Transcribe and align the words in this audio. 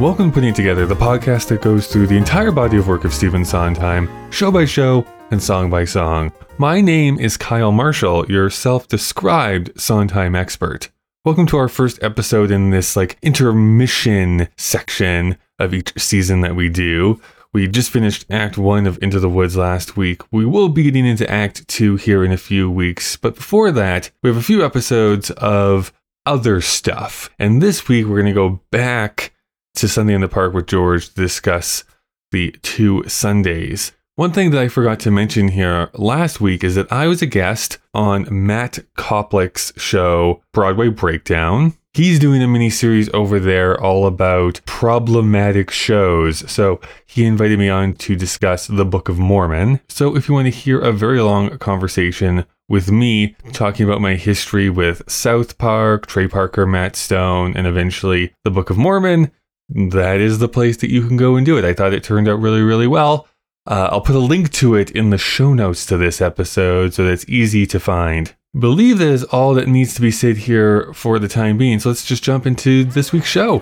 Welcome 0.00 0.32
Putting 0.32 0.54
Together, 0.54 0.86
the 0.86 0.94
podcast 0.94 1.48
that 1.48 1.60
goes 1.60 1.86
through 1.86 2.06
the 2.06 2.16
entire 2.16 2.50
body 2.50 2.78
of 2.78 2.88
work 2.88 3.04
of 3.04 3.12
Stephen 3.12 3.44
Sondheim, 3.44 4.08
show 4.32 4.50
by 4.50 4.64
show 4.64 5.04
and 5.30 5.42
song 5.42 5.68
by 5.68 5.84
song. 5.84 6.32
My 6.56 6.80
name 6.80 7.18
is 7.20 7.36
Kyle 7.36 7.70
Marshall, 7.70 8.24
your 8.30 8.48
self 8.48 8.88
described 8.88 9.78
Sondheim 9.78 10.34
expert. 10.34 10.88
Welcome 11.26 11.44
to 11.48 11.58
our 11.58 11.68
first 11.68 12.02
episode 12.02 12.50
in 12.50 12.70
this 12.70 12.96
like 12.96 13.18
intermission 13.20 14.48
section 14.56 15.36
of 15.58 15.74
each 15.74 15.92
season 15.98 16.40
that 16.40 16.56
we 16.56 16.70
do. 16.70 17.20
We 17.52 17.68
just 17.68 17.90
finished 17.90 18.24
Act 18.30 18.56
1 18.56 18.86
of 18.86 18.98
Into 19.02 19.20
the 19.20 19.28
Woods 19.28 19.58
last 19.58 19.98
week. 19.98 20.22
We 20.32 20.46
will 20.46 20.70
be 20.70 20.84
getting 20.84 21.04
into 21.04 21.30
Act 21.30 21.68
2 21.68 21.96
here 21.96 22.24
in 22.24 22.32
a 22.32 22.38
few 22.38 22.70
weeks, 22.70 23.18
but 23.18 23.34
before 23.34 23.70
that, 23.72 24.10
we 24.22 24.30
have 24.30 24.38
a 24.38 24.42
few 24.42 24.64
episodes 24.64 25.30
of 25.32 25.92
other 26.24 26.62
stuff. 26.62 27.28
And 27.38 27.60
this 27.60 27.86
week, 27.86 28.06
we're 28.06 28.22
going 28.22 28.24
to 28.24 28.32
go 28.32 28.62
back 28.70 29.34
to 29.76 29.88
Sunday 29.88 30.14
in 30.14 30.20
the 30.20 30.28
Park 30.28 30.54
with 30.54 30.66
George 30.66 31.08
to 31.08 31.14
discuss 31.14 31.84
the 32.32 32.52
two 32.62 33.04
Sundays. 33.08 33.92
One 34.16 34.32
thing 34.32 34.50
that 34.50 34.60
I 34.60 34.68
forgot 34.68 35.00
to 35.00 35.10
mention 35.10 35.48
here 35.48 35.88
last 35.94 36.40
week 36.40 36.62
is 36.62 36.74
that 36.74 36.92
I 36.92 37.06
was 37.06 37.22
a 37.22 37.26
guest 37.26 37.78
on 37.94 38.26
Matt 38.30 38.80
Koplik's 38.98 39.72
show, 39.80 40.42
Broadway 40.52 40.88
Breakdown. 40.88 41.74
He's 41.94 42.18
doing 42.18 42.42
a 42.42 42.46
mini 42.46 42.70
series 42.70 43.08
over 43.14 43.40
there 43.40 43.80
all 43.80 44.06
about 44.06 44.60
problematic 44.66 45.70
shows. 45.70 46.48
So 46.50 46.80
he 47.06 47.24
invited 47.24 47.58
me 47.58 47.68
on 47.68 47.94
to 47.94 48.14
discuss 48.14 48.66
the 48.66 48.84
Book 48.84 49.08
of 49.08 49.18
Mormon. 49.18 49.80
So 49.88 50.14
if 50.14 50.28
you 50.28 50.34
want 50.34 50.46
to 50.46 50.50
hear 50.50 50.78
a 50.78 50.92
very 50.92 51.20
long 51.20 51.56
conversation 51.58 52.44
with 52.68 52.92
me 52.92 53.34
talking 53.52 53.84
about 53.84 54.00
my 54.00 54.14
history 54.14 54.70
with 54.70 55.02
South 55.10 55.58
Park, 55.58 56.06
Trey 56.06 56.28
Parker, 56.28 56.66
Matt 56.66 56.94
Stone, 56.94 57.56
and 57.56 57.66
eventually 57.66 58.34
the 58.44 58.50
Book 58.50 58.70
of 58.70 58.78
Mormon, 58.78 59.32
that 59.70 60.20
is 60.20 60.38
the 60.38 60.48
place 60.48 60.76
that 60.78 60.90
you 60.90 61.06
can 61.06 61.16
go 61.16 61.36
and 61.36 61.46
do 61.46 61.56
it. 61.56 61.64
I 61.64 61.72
thought 61.72 61.94
it 61.94 62.04
turned 62.04 62.28
out 62.28 62.40
really, 62.40 62.62
really 62.62 62.86
well. 62.86 63.28
Uh, 63.66 63.88
I'll 63.92 64.00
put 64.00 64.16
a 64.16 64.20
link 64.20 64.50
to 64.54 64.74
it 64.74 64.90
in 64.90 65.10
the 65.10 65.18
show 65.18 65.54
notes 65.54 65.86
to 65.86 65.96
this 65.96 66.20
episode 66.20 66.94
so 66.94 67.04
that 67.04 67.12
it's 67.12 67.28
easy 67.28 67.66
to 67.66 67.78
find. 67.78 68.34
Believe 68.58 68.98
that 68.98 69.08
is 69.08 69.24
all 69.24 69.54
that 69.54 69.68
needs 69.68 69.94
to 69.94 70.00
be 70.00 70.10
said 70.10 70.38
here 70.38 70.92
for 70.92 71.18
the 71.18 71.28
time 71.28 71.56
being. 71.56 71.78
So 71.78 71.90
let's 71.90 72.04
just 72.04 72.24
jump 72.24 72.46
into 72.46 72.84
this 72.84 73.12
week's 73.12 73.28
show. 73.28 73.60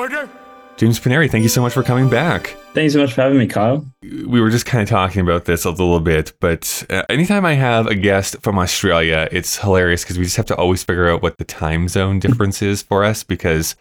Order? 0.00 0.30
James 0.78 0.98
Pinneri, 0.98 1.30
thank 1.30 1.42
you 1.42 1.50
so 1.50 1.60
much 1.60 1.74
for 1.74 1.82
coming 1.82 2.08
back. 2.08 2.56
Thanks 2.72 2.94
so 2.94 3.00
much 3.00 3.12
for 3.12 3.20
having 3.20 3.36
me, 3.36 3.46
Kyle. 3.46 3.84
We 4.02 4.40
were 4.40 4.48
just 4.48 4.64
kind 4.64 4.82
of 4.82 4.88
talking 4.88 5.20
about 5.20 5.44
this 5.44 5.66
a 5.66 5.70
little 5.70 6.00
bit, 6.00 6.32
but 6.40 6.86
uh, 6.88 7.02
anytime 7.10 7.44
I 7.44 7.52
have 7.52 7.86
a 7.86 7.94
guest 7.94 8.36
from 8.40 8.58
Australia, 8.58 9.28
it's 9.30 9.58
hilarious 9.58 10.02
because 10.02 10.16
we 10.16 10.24
just 10.24 10.38
have 10.38 10.46
to 10.46 10.56
always 10.56 10.82
figure 10.82 11.10
out 11.10 11.20
what 11.22 11.36
the 11.36 11.44
time 11.44 11.86
zone 11.86 12.18
difference 12.18 12.62
is 12.62 12.80
for 12.80 13.04
us 13.04 13.22
because 13.24 13.76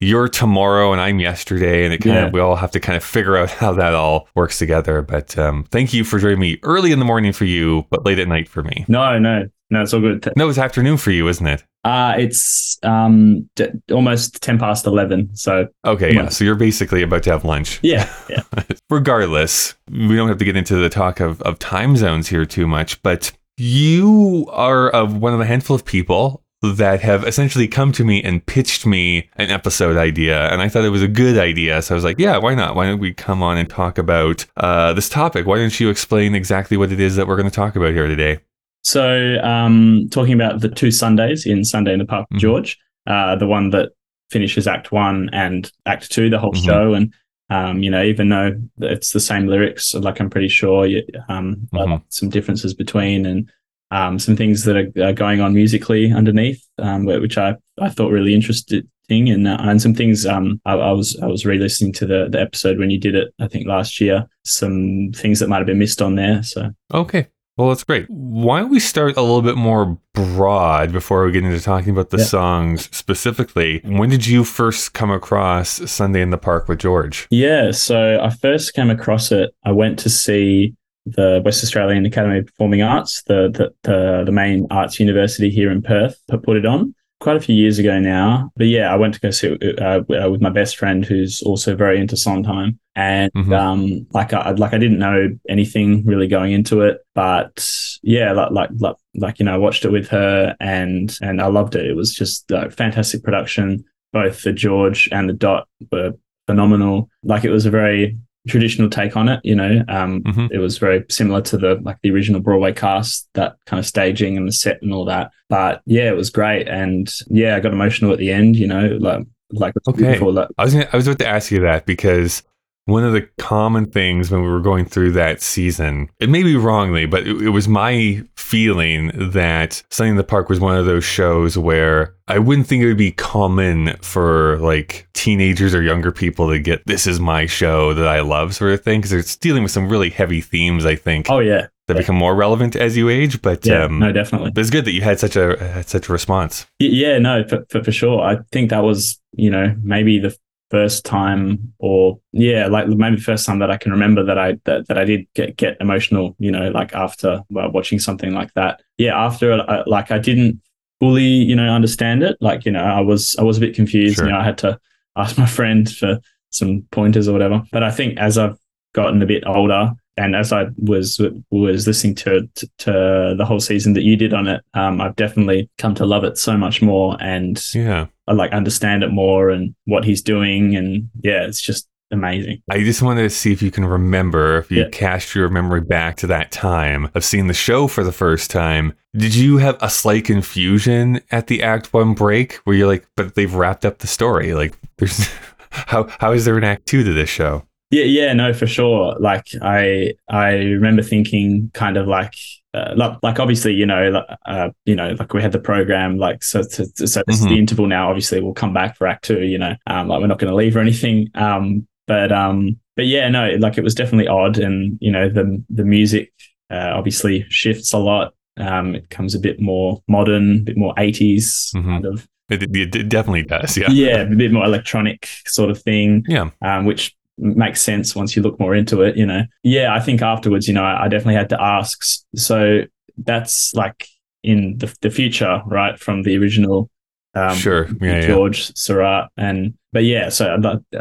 you're 0.00 0.28
tomorrow 0.30 0.92
and 0.92 1.00
I'm 1.02 1.20
yesterday, 1.20 1.84
and 1.84 1.92
it 1.92 1.98
kind 1.98 2.16
Yeah. 2.16 2.26
of 2.28 2.32
we 2.32 2.40
all 2.40 2.56
have 2.56 2.70
to 2.70 2.80
kind 2.80 2.96
of 2.96 3.04
figure 3.04 3.36
out 3.36 3.50
how 3.50 3.74
that 3.74 3.92
all 3.92 4.26
works 4.34 4.58
together. 4.58 5.02
But 5.02 5.36
um, 5.36 5.64
thank 5.64 5.92
you 5.92 6.04
for 6.04 6.18
joining 6.18 6.40
me 6.40 6.58
early 6.62 6.90
in 6.90 6.98
the 7.00 7.04
morning 7.04 7.34
for 7.34 7.44
you, 7.44 7.84
but 7.90 8.06
late 8.06 8.18
at 8.18 8.28
night 8.28 8.48
for 8.48 8.62
me. 8.62 8.86
No, 8.88 9.18
no, 9.18 9.46
no, 9.70 9.82
it's 9.82 9.94
all 9.94 10.00
good. 10.00 10.28
No, 10.36 10.48
it's 10.48 10.58
afternoon 10.58 10.96
for 10.96 11.10
you, 11.10 11.28
isn't 11.28 11.46
it? 11.46 11.64
Uh, 11.82 12.14
it's 12.18 12.78
um 12.82 13.48
d- 13.56 13.68
almost 13.90 14.42
10 14.42 14.58
past 14.58 14.86
11. 14.86 15.34
So, 15.34 15.68
Okay, 15.86 16.14
yeah. 16.14 16.28
So 16.28 16.44
you're 16.44 16.54
basically 16.54 17.02
about 17.02 17.22
to 17.22 17.30
have 17.30 17.44
lunch. 17.44 17.78
yeah, 17.82 18.12
yeah. 18.28 18.42
regardless, 18.90 19.74
we 19.90 20.14
don't 20.16 20.28
have 20.28 20.38
to 20.38 20.44
get 20.44 20.56
into 20.56 20.76
the 20.76 20.88
talk 20.90 21.20
of, 21.20 21.40
of 21.42 21.58
time 21.58 21.96
zones 21.96 22.28
here 22.28 22.44
too 22.44 22.66
much, 22.66 23.02
but 23.02 23.32
you 23.56 24.46
are 24.50 24.90
of 24.90 25.16
one 25.16 25.32
of 25.32 25.38
the 25.38 25.46
handful 25.46 25.76
of 25.76 25.84
people 25.84 26.42
that 26.62 27.00
have 27.00 27.26
essentially 27.26 27.66
come 27.66 27.90
to 27.92 28.04
me 28.04 28.22
and 28.22 28.44
pitched 28.44 28.84
me 28.84 29.30
an 29.36 29.48
episode 29.50 29.96
idea. 29.96 30.48
And 30.50 30.60
I 30.60 30.68
thought 30.68 30.84
it 30.84 30.90
was 30.90 31.02
a 31.02 31.08
good 31.08 31.38
idea. 31.38 31.80
So 31.80 31.94
I 31.94 31.96
was 31.96 32.04
like, 32.04 32.18
yeah, 32.18 32.36
why 32.36 32.54
not? 32.54 32.74
Why 32.76 32.86
don't 32.86 32.98
we 32.98 33.14
come 33.14 33.42
on 33.42 33.56
and 33.56 33.68
talk 33.68 33.96
about 33.96 34.44
uh, 34.58 34.92
this 34.92 35.08
topic? 35.08 35.46
Why 35.46 35.56
don't 35.56 35.80
you 35.80 35.88
explain 35.88 36.34
exactly 36.34 36.76
what 36.76 36.92
it 36.92 37.00
is 37.00 37.16
that 37.16 37.26
we're 37.26 37.36
going 37.36 37.48
to 37.48 37.54
talk 37.54 37.76
about 37.76 37.94
here 37.94 38.06
today? 38.06 38.40
So, 38.82 39.38
um, 39.42 40.08
talking 40.10 40.32
about 40.34 40.60
the 40.60 40.68
two 40.68 40.90
Sundays 40.90 41.46
in 41.46 41.64
Sunday 41.64 41.92
in 41.92 41.98
the 41.98 42.04
Park, 42.06 42.26
Mhm. 42.32 42.38
George, 42.38 42.78
uh, 43.06 43.36
the 43.36 43.46
one 43.46 43.70
that 43.70 43.90
finishes 44.30 44.66
Act 44.66 44.92
One 44.92 45.28
and 45.32 45.70
Act 45.86 46.10
Two, 46.10 46.30
the 46.30 46.38
whole 46.38 46.52
Mhm. 46.54 46.64
show, 46.64 46.94
and 46.94 47.12
um, 47.52 47.82
you 47.82 47.90
know, 47.90 48.04
even 48.04 48.28
though 48.28 48.56
it's 48.80 49.12
the 49.12 49.18
same 49.18 49.48
lyrics, 49.48 49.92
like 49.92 50.20
I'm 50.20 50.30
pretty 50.30 50.46
sure, 50.46 50.86
you, 50.86 51.02
um, 51.28 51.68
Mhm. 51.74 52.00
some 52.08 52.28
differences 52.28 52.74
between 52.74 53.26
and 53.26 53.50
um, 53.90 54.20
some 54.20 54.36
things 54.36 54.62
that 54.62 54.76
are, 54.76 55.04
are 55.04 55.12
going 55.12 55.40
on 55.40 55.52
musically 55.52 56.12
underneath, 56.12 56.64
um, 56.78 57.06
which 57.06 57.36
I, 57.36 57.56
I 57.80 57.88
thought 57.88 58.12
really 58.12 58.34
interesting, 58.34 58.84
and 59.10 59.48
uh, 59.48 59.56
and 59.62 59.82
some 59.82 59.94
things 59.94 60.24
um, 60.26 60.60
I, 60.64 60.74
I 60.74 60.92
was 60.92 61.18
I 61.20 61.26
was 61.26 61.44
re-listening 61.44 61.92
to 61.94 62.06
the 62.06 62.28
the 62.30 62.40
episode 62.40 62.78
when 62.78 62.90
you 62.90 62.98
did 62.98 63.16
it, 63.16 63.34
I 63.40 63.48
think 63.48 63.66
last 63.66 64.00
year, 64.00 64.28
some 64.44 65.10
things 65.12 65.40
that 65.40 65.48
might 65.48 65.56
have 65.58 65.66
been 65.66 65.80
missed 65.80 66.00
on 66.00 66.14
there. 66.14 66.44
So 66.44 66.70
Okay. 66.94 67.26
Well, 67.56 67.68
that's 67.68 67.84
great. 67.84 68.06
Why 68.08 68.60
don't 68.60 68.70
we 68.70 68.80
start 68.80 69.16
a 69.16 69.20
little 69.20 69.42
bit 69.42 69.56
more 69.56 69.98
broad 70.14 70.92
before 70.92 71.24
we 71.26 71.32
get 71.32 71.44
into 71.44 71.60
talking 71.60 71.90
about 71.90 72.10
the 72.10 72.18
Yeah. 72.18 72.24
songs 72.24 72.88
specifically? 72.96 73.80
When 73.84 74.08
did 74.08 74.26
you 74.26 74.44
first 74.44 74.94
come 74.94 75.10
across 75.10 75.68
Sunday 75.90 76.22
in 76.22 76.30
the 76.30 76.38
Park 76.38 76.68
with 76.68 76.78
George? 76.78 77.26
Yeah, 77.30 77.72
so 77.72 78.18
I 78.22 78.30
first 78.30 78.72
came 78.74 78.88
across 78.88 79.30
it. 79.30 79.50
I 79.64 79.72
went 79.72 79.98
to 80.00 80.08
see 80.08 80.74
the 81.06 81.42
West 81.44 81.62
Australian 81.64 82.06
Academy 82.06 82.38
of 82.38 82.46
Performing 82.46 82.82
Arts, 82.82 83.22
the 83.26 83.50
the 83.52 83.72
the, 83.82 84.22
the 84.26 84.32
main 84.32 84.66
arts 84.70 85.00
university 85.00 85.50
here 85.50 85.70
in 85.70 85.82
Perth, 85.82 86.20
put 86.28 86.42
put 86.42 86.56
it 86.56 86.64
on 86.66 86.94
quite 87.20 87.36
a 87.36 87.40
few 87.40 87.54
years 87.54 87.78
ago 87.78 88.00
now. 88.00 88.50
But 88.56 88.66
yeah, 88.66 88.92
I 88.92 88.96
went 88.96 89.14
to 89.14 89.20
go 89.20 89.30
see 89.30 89.56
it 89.60 89.78
uh, 89.78 90.02
uh, 90.10 90.30
with 90.30 90.40
my 90.40 90.50
best 90.50 90.76
friend, 90.76 91.04
who's 91.04 91.42
also 91.42 91.76
very 91.76 92.00
into 92.00 92.16
Sondheim, 92.16 92.78
and 92.96 93.30
Mhm. 93.34 93.52
um, 93.52 94.06
like 94.12 94.32
I 94.32 94.50
like 94.52 94.74
I 94.74 94.78
didn't 94.78 94.98
know 94.98 95.28
anything 95.48 96.04
really 96.06 96.26
going 96.26 96.52
into 96.52 96.80
it, 96.80 96.98
but 97.14 97.64
yeah, 98.02 98.32
like 98.32 98.50
like 98.50 98.70
like, 98.78 98.96
like 99.14 99.38
you 99.38 99.44
know, 99.44 99.54
I 99.54 99.58
watched 99.58 99.84
it 99.84 99.92
with 99.92 100.08
her, 100.08 100.56
and 100.60 101.16
and 101.22 101.40
I 101.40 101.46
loved 101.46 101.76
it. 101.76 101.86
It 101.86 101.94
was 101.96 102.14
just 102.14 102.50
uh, 102.50 102.68
fantastic 102.70 103.22
production. 103.22 103.84
Both 104.12 104.42
the 104.42 104.52
George 104.52 105.08
and 105.12 105.28
the 105.28 105.32
Dot 105.34 105.68
were 105.92 106.12
phenomenal. 106.48 107.08
Like 107.22 107.44
it 107.44 107.50
was 107.50 107.66
a 107.66 107.70
very 107.70 108.18
traditional 108.48 108.88
take 108.88 109.16
on 109.16 109.28
it, 109.28 109.40
you 109.44 109.54
know. 109.54 109.84
Um, 109.88 110.22
Mhm. 110.22 110.48
It 110.50 110.58
was 110.58 110.78
very 110.78 111.04
similar 111.08 111.40
to 111.42 111.56
the 111.58 111.74
like 111.82 111.96
the 112.02 112.10
original 112.10 112.40
Broadway 112.40 112.72
cast, 112.72 113.28
that 113.34 113.56
kind 113.66 113.78
of 113.78 113.86
staging 113.86 114.36
and 114.36 114.48
the 114.48 114.52
set 114.52 114.80
and 114.82 114.92
all 114.92 115.04
that. 115.06 115.30
But 115.48 115.82
yeah, 115.86 116.08
it 116.10 116.16
was 116.16 116.30
great, 116.30 116.68
and 116.68 117.12
yeah, 117.28 117.56
I 117.56 117.60
got 117.60 117.72
emotional 117.72 118.12
at 118.12 118.18
the 118.18 118.30
end, 118.32 118.56
you 118.56 118.66
know, 118.66 118.96
like 119.00 119.26
like 119.52 119.74
Okay. 119.88 120.02
beautiful, 120.04 120.32
like, 120.32 120.48
I 120.58 120.64
was 120.64 120.72
gonna, 120.74 120.88
I 120.92 120.96
was 120.96 121.06
about 121.08 121.18
to 121.18 121.26
ask 121.28 121.50
you 121.50 121.60
that 121.60 121.84
because 121.84 122.42
one 122.86 123.04
of 123.04 123.12
the 123.12 123.28
common 123.38 123.86
things 123.86 124.30
when 124.30 124.42
we 124.42 124.48
were 124.48 124.60
going 124.60 124.84
through 124.84 125.12
that 125.12 125.42
season, 125.42 126.08
it 126.18 126.28
may 126.28 126.42
be 126.42 126.56
wrongly, 126.56 127.06
but 127.06 127.26
it, 127.26 127.42
it 127.42 127.50
was 127.50 127.68
my 127.68 128.22
feeling 128.36 129.12
that 129.14 129.82
Sunday 129.90 130.10
in 130.10 130.16
the 130.16 130.24
Park 130.24 130.48
was 130.48 130.60
one 130.60 130.76
of 130.76 130.86
those 130.86 131.04
shows 131.04 131.56
where 131.56 132.14
I 132.26 132.38
wouldn't 132.38 132.66
think 132.66 132.82
it 132.82 132.86
would 132.86 132.96
be 132.96 133.12
common 133.12 133.96
for 134.02 134.58
like 134.58 135.06
teenagers 135.14 135.74
or 135.74 135.82
younger 135.82 136.10
people 136.10 136.48
to 136.48 136.58
get 136.58 136.84
this 136.86 137.06
is 137.06 137.20
my 137.20 137.46
show 137.46 137.94
that 137.94 138.08
I 138.08 138.20
love 138.20 138.54
sort 138.54 138.72
of 138.72 138.82
thing 138.82 139.00
because 139.00 139.12
it's 139.12 139.36
dealing 139.36 139.62
with 139.62 139.72
some 139.72 139.88
really 139.88 140.10
heavy 140.10 140.40
themes. 140.40 140.86
I 140.86 140.96
think 140.96 141.30
oh 141.30 141.40
yeah, 141.40 141.66
that 141.86 141.96
become 141.96 142.16
more 142.16 142.34
relevant 142.34 142.76
as 142.76 142.96
you 142.96 143.08
age. 143.08 143.42
But 143.42 143.66
yeah, 143.66 143.84
um, 143.84 143.98
no, 143.98 144.12
definitely. 144.12 144.50
but 144.52 144.60
it's 144.60 144.70
good 144.70 144.84
that 144.84 144.92
you 144.92 145.02
had 145.02 145.20
such 145.20 145.36
a 145.36 145.58
had 145.58 145.88
such 145.88 146.08
a 146.08 146.12
response. 146.12 146.66
Yeah, 146.78 147.18
no, 147.18 147.46
for, 147.46 147.64
for, 147.68 147.84
for 147.84 147.92
sure. 147.92 148.20
I 148.20 148.38
think 148.52 148.70
that 148.70 148.82
was, 148.82 149.20
you 149.32 149.50
know, 149.50 149.74
maybe 149.82 150.18
the 150.18 150.36
first 150.70 151.04
time 151.04 151.72
or 151.78 152.20
yeah, 152.32 152.66
like 152.68 152.86
maybe 152.88 153.16
the 153.16 153.22
first 153.22 153.44
time 153.44 153.58
that 153.58 153.70
I 153.70 153.76
can 153.76 153.90
remember 153.92 154.24
that 154.24 154.38
I 154.38 154.58
that, 154.64 154.86
that 154.88 154.98
I 154.98 155.04
did 155.04 155.26
get 155.34 155.56
get 155.56 155.76
emotional, 155.80 156.36
you 156.38 156.50
know, 156.50 156.70
like 156.70 156.94
after 156.94 157.42
well, 157.50 157.70
watching 157.70 157.98
something 157.98 158.32
like 158.32 158.52
that. 158.54 158.80
Yeah, 158.98 159.16
after 159.18 159.52
it, 159.52 159.60
I, 159.68 159.82
like 159.86 160.10
I 160.10 160.18
didn't 160.18 160.60
fully, 161.00 161.24
you 161.24 161.56
know, 161.56 161.72
understand 161.74 162.22
it. 162.22 162.36
Like, 162.40 162.64
you 162.64 162.72
know, 162.72 162.84
I 162.84 163.00
was 163.00 163.34
I 163.38 163.42
was 163.42 163.56
a 163.56 163.60
bit 163.60 163.74
confused, 163.74 164.16
Sure. 164.16 164.26
you 164.26 164.32
know, 164.32 164.38
I 164.38 164.44
had 164.44 164.58
to 164.58 164.78
ask 165.16 165.36
my 165.38 165.46
friend 165.46 165.90
for 165.90 166.18
some 166.50 166.82
pointers 166.90 167.26
or 167.28 167.32
whatever. 167.32 167.62
But 167.72 167.82
I 167.82 167.90
think 167.90 168.18
as 168.18 168.38
I've 168.38 168.56
gotten 168.92 169.22
a 169.22 169.26
bit 169.26 169.44
older 169.46 169.92
and 170.16 170.36
as 170.36 170.52
I 170.52 170.66
was 170.76 171.20
was 171.50 171.86
listening 171.86 172.14
to, 172.16 172.48
to 172.56 172.70
to 172.78 173.34
the 173.38 173.44
whole 173.46 173.60
season 173.60 173.94
that 173.94 174.02
you 174.02 174.16
did 174.16 174.34
on 174.34 174.46
it, 174.46 174.62
um, 174.74 175.00
I've 175.00 175.16
definitely 175.16 175.70
come 175.78 175.94
to 175.96 176.04
love 176.06 176.24
it 176.24 176.36
so 176.38 176.56
much 176.56 176.82
more, 176.82 177.16
and 177.20 177.60
Yeah. 177.74 178.06
I 178.30 178.34
like 178.34 178.52
understand 178.52 179.02
it 179.02 179.10
more 179.10 179.50
and 179.50 179.74
what 179.86 180.04
he's 180.04 180.22
doing, 180.22 180.76
and 180.76 181.10
yeah, 181.22 181.42
it's 181.44 181.60
just 181.60 181.88
amazing. 182.12 182.62
I 182.70 182.82
just 182.82 183.02
wanted 183.02 183.22
to 183.22 183.30
see 183.30 183.52
if 183.52 183.60
you 183.62 183.70
can 183.70 183.84
remember, 183.84 184.58
if 184.58 184.70
you 184.70 184.82
Yeah. 184.82 184.88
cast 184.90 185.34
your 185.34 185.48
memory 185.48 185.80
back 185.80 186.16
to 186.18 186.26
that 186.28 186.50
time 186.50 187.08
of 187.14 187.24
seeing 187.24 187.46
the 187.46 187.54
show 187.54 187.86
for 187.86 188.02
the 188.04 188.12
first 188.12 188.50
time. 188.50 188.94
Did 189.16 189.34
you 189.34 189.58
have 189.58 189.76
a 189.80 189.90
slight 189.90 190.24
confusion 190.24 191.20
at 191.30 191.48
the 191.48 191.62
Act 191.62 191.92
One 191.92 192.14
break 192.14 192.54
where 192.64 192.74
you're 192.76 192.86
like, 192.86 193.06
but 193.16 193.34
they've 193.34 193.52
wrapped 193.54 193.84
up 193.84 193.98
the 193.98 194.06
story? 194.06 194.54
Like, 194.54 194.74
there's 194.98 195.28
how 195.70 196.08
how 196.18 196.32
is 196.32 196.44
there 196.44 196.56
an 196.56 196.64
Act 196.64 196.86
Two 196.86 197.02
to 197.04 197.12
this 197.12 197.28
show? 197.30 197.64
Yeah, 197.92 198.04
yeah, 198.04 198.32
no, 198.34 198.52
for 198.52 198.68
sure. 198.68 199.16
Like 199.18 199.46
I, 199.62 200.12
I 200.28 200.50
remember 200.58 201.02
thinking 201.02 201.70
kind 201.74 201.96
of 201.96 202.06
like, 202.06 202.34
uh, 202.74 202.92
like, 202.96 203.18
like 203.22 203.40
obviously, 203.40 203.74
you 203.74 203.84
know, 203.86 204.10
like, 204.10 204.26
uh, 204.46 204.70
you 204.84 204.94
know, 204.94 205.14
like 205.18 205.32
we 205.34 205.42
had 205.42 205.52
the 205.52 205.58
program, 205.58 206.18
like 206.18 206.42
so, 206.42 206.62
so, 206.62 206.84
so 206.94 207.22
this 207.26 207.40
is 207.40 207.46
Mhm. 207.46 207.48
the 207.48 207.58
interval 207.58 207.86
now. 207.86 208.08
Obviously, 208.08 208.40
we'll 208.40 208.52
come 208.54 208.72
back 208.72 208.96
for 208.96 209.06
Act 209.06 209.24
Two. 209.24 209.42
You 209.44 209.58
know, 209.58 209.74
um, 209.86 210.08
like 210.08 210.20
we're 210.20 210.26
not 210.28 210.38
going 210.38 210.50
to 210.50 210.56
leave 210.56 210.76
or 210.76 210.80
anything. 210.80 211.28
Um, 211.34 211.86
but 212.06 212.30
um, 212.32 212.78
but 212.96 213.06
yeah, 213.06 213.28
no, 213.28 213.50
like 213.58 213.76
it 213.78 213.84
was 213.84 213.94
definitely 213.94 214.28
odd, 214.28 214.58
and 214.58 214.98
you 215.00 215.10
know, 215.10 215.28
the 215.28 215.62
the 215.70 215.84
music 215.84 216.32
uh, 216.70 216.92
obviously 216.94 217.44
shifts 217.48 217.92
a 217.92 217.98
lot. 217.98 218.34
Um, 218.56 218.94
it 218.94 219.08
becomes 219.08 219.34
a 219.34 219.40
bit 219.40 219.60
more 219.60 220.02
modern, 220.06 220.56
a 220.56 220.62
bit 220.62 220.76
more 220.76 220.94
80s 220.96 221.72
Mhm. 221.74 221.84
kind 221.84 222.04
of. 222.06 222.28
It, 222.50 222.64
it 222.76 223.08
definitely 223.08 223.44
does. 223.44 223.76
Yeah. 223.78 223.90
Yeah, 223.90 224.16
a 224.22 224.26
bit 224.26 224.50
more 224.52 224.64
electronic 224.64 225.26
sort 225.46 225.70
of 225.70 225.80
thing 225.80 226.24
Yeah. 226.28 226.50
um, 226.62 226.84
which 226.84 227.14
makes 227.40 227.82
sense 227.82 228.14
once 228.14 228.36
you 228.36 228.42
look 228.42 228.58
more 228.60 228.74
into 228.74 229.02
it. 229.02 229.16
You 229.16 229.26
know, 229.26 229.42
yeah, 229.62 229.94
I 229.94 230.00
think 230.00 230.22
afterwards, 230.22 230.68
you 230.68 230.74
know, 230.74 230.84
I, 230.84 231.04
I 231.04 231.08
definitely 231.08 231.34
had 231.34 231.48
to 231.50 231.60
ask. 231.60 232.00
So 232.34 232.82
that's 233.18 233.74
like 233.74 234.06
in 234.42 234.76
the 234.78 234.94
the 235.00 235.10
future, 235.10 235.62
right, 235.66 235.98
from 235.98 236.22
the 236.22 236.36
original. 236.36 236.90
Um, 237.34 237.54
Sure. 237.54 237.86
Yeah. 238.00 238.20
yeah. 238.20 238.26
George 238.26 238.74
Seurat 238.76 239.30
and 239.36 239.74
but 239.92 240.04
yeah, 240.04 240.28
so 240.28 240.56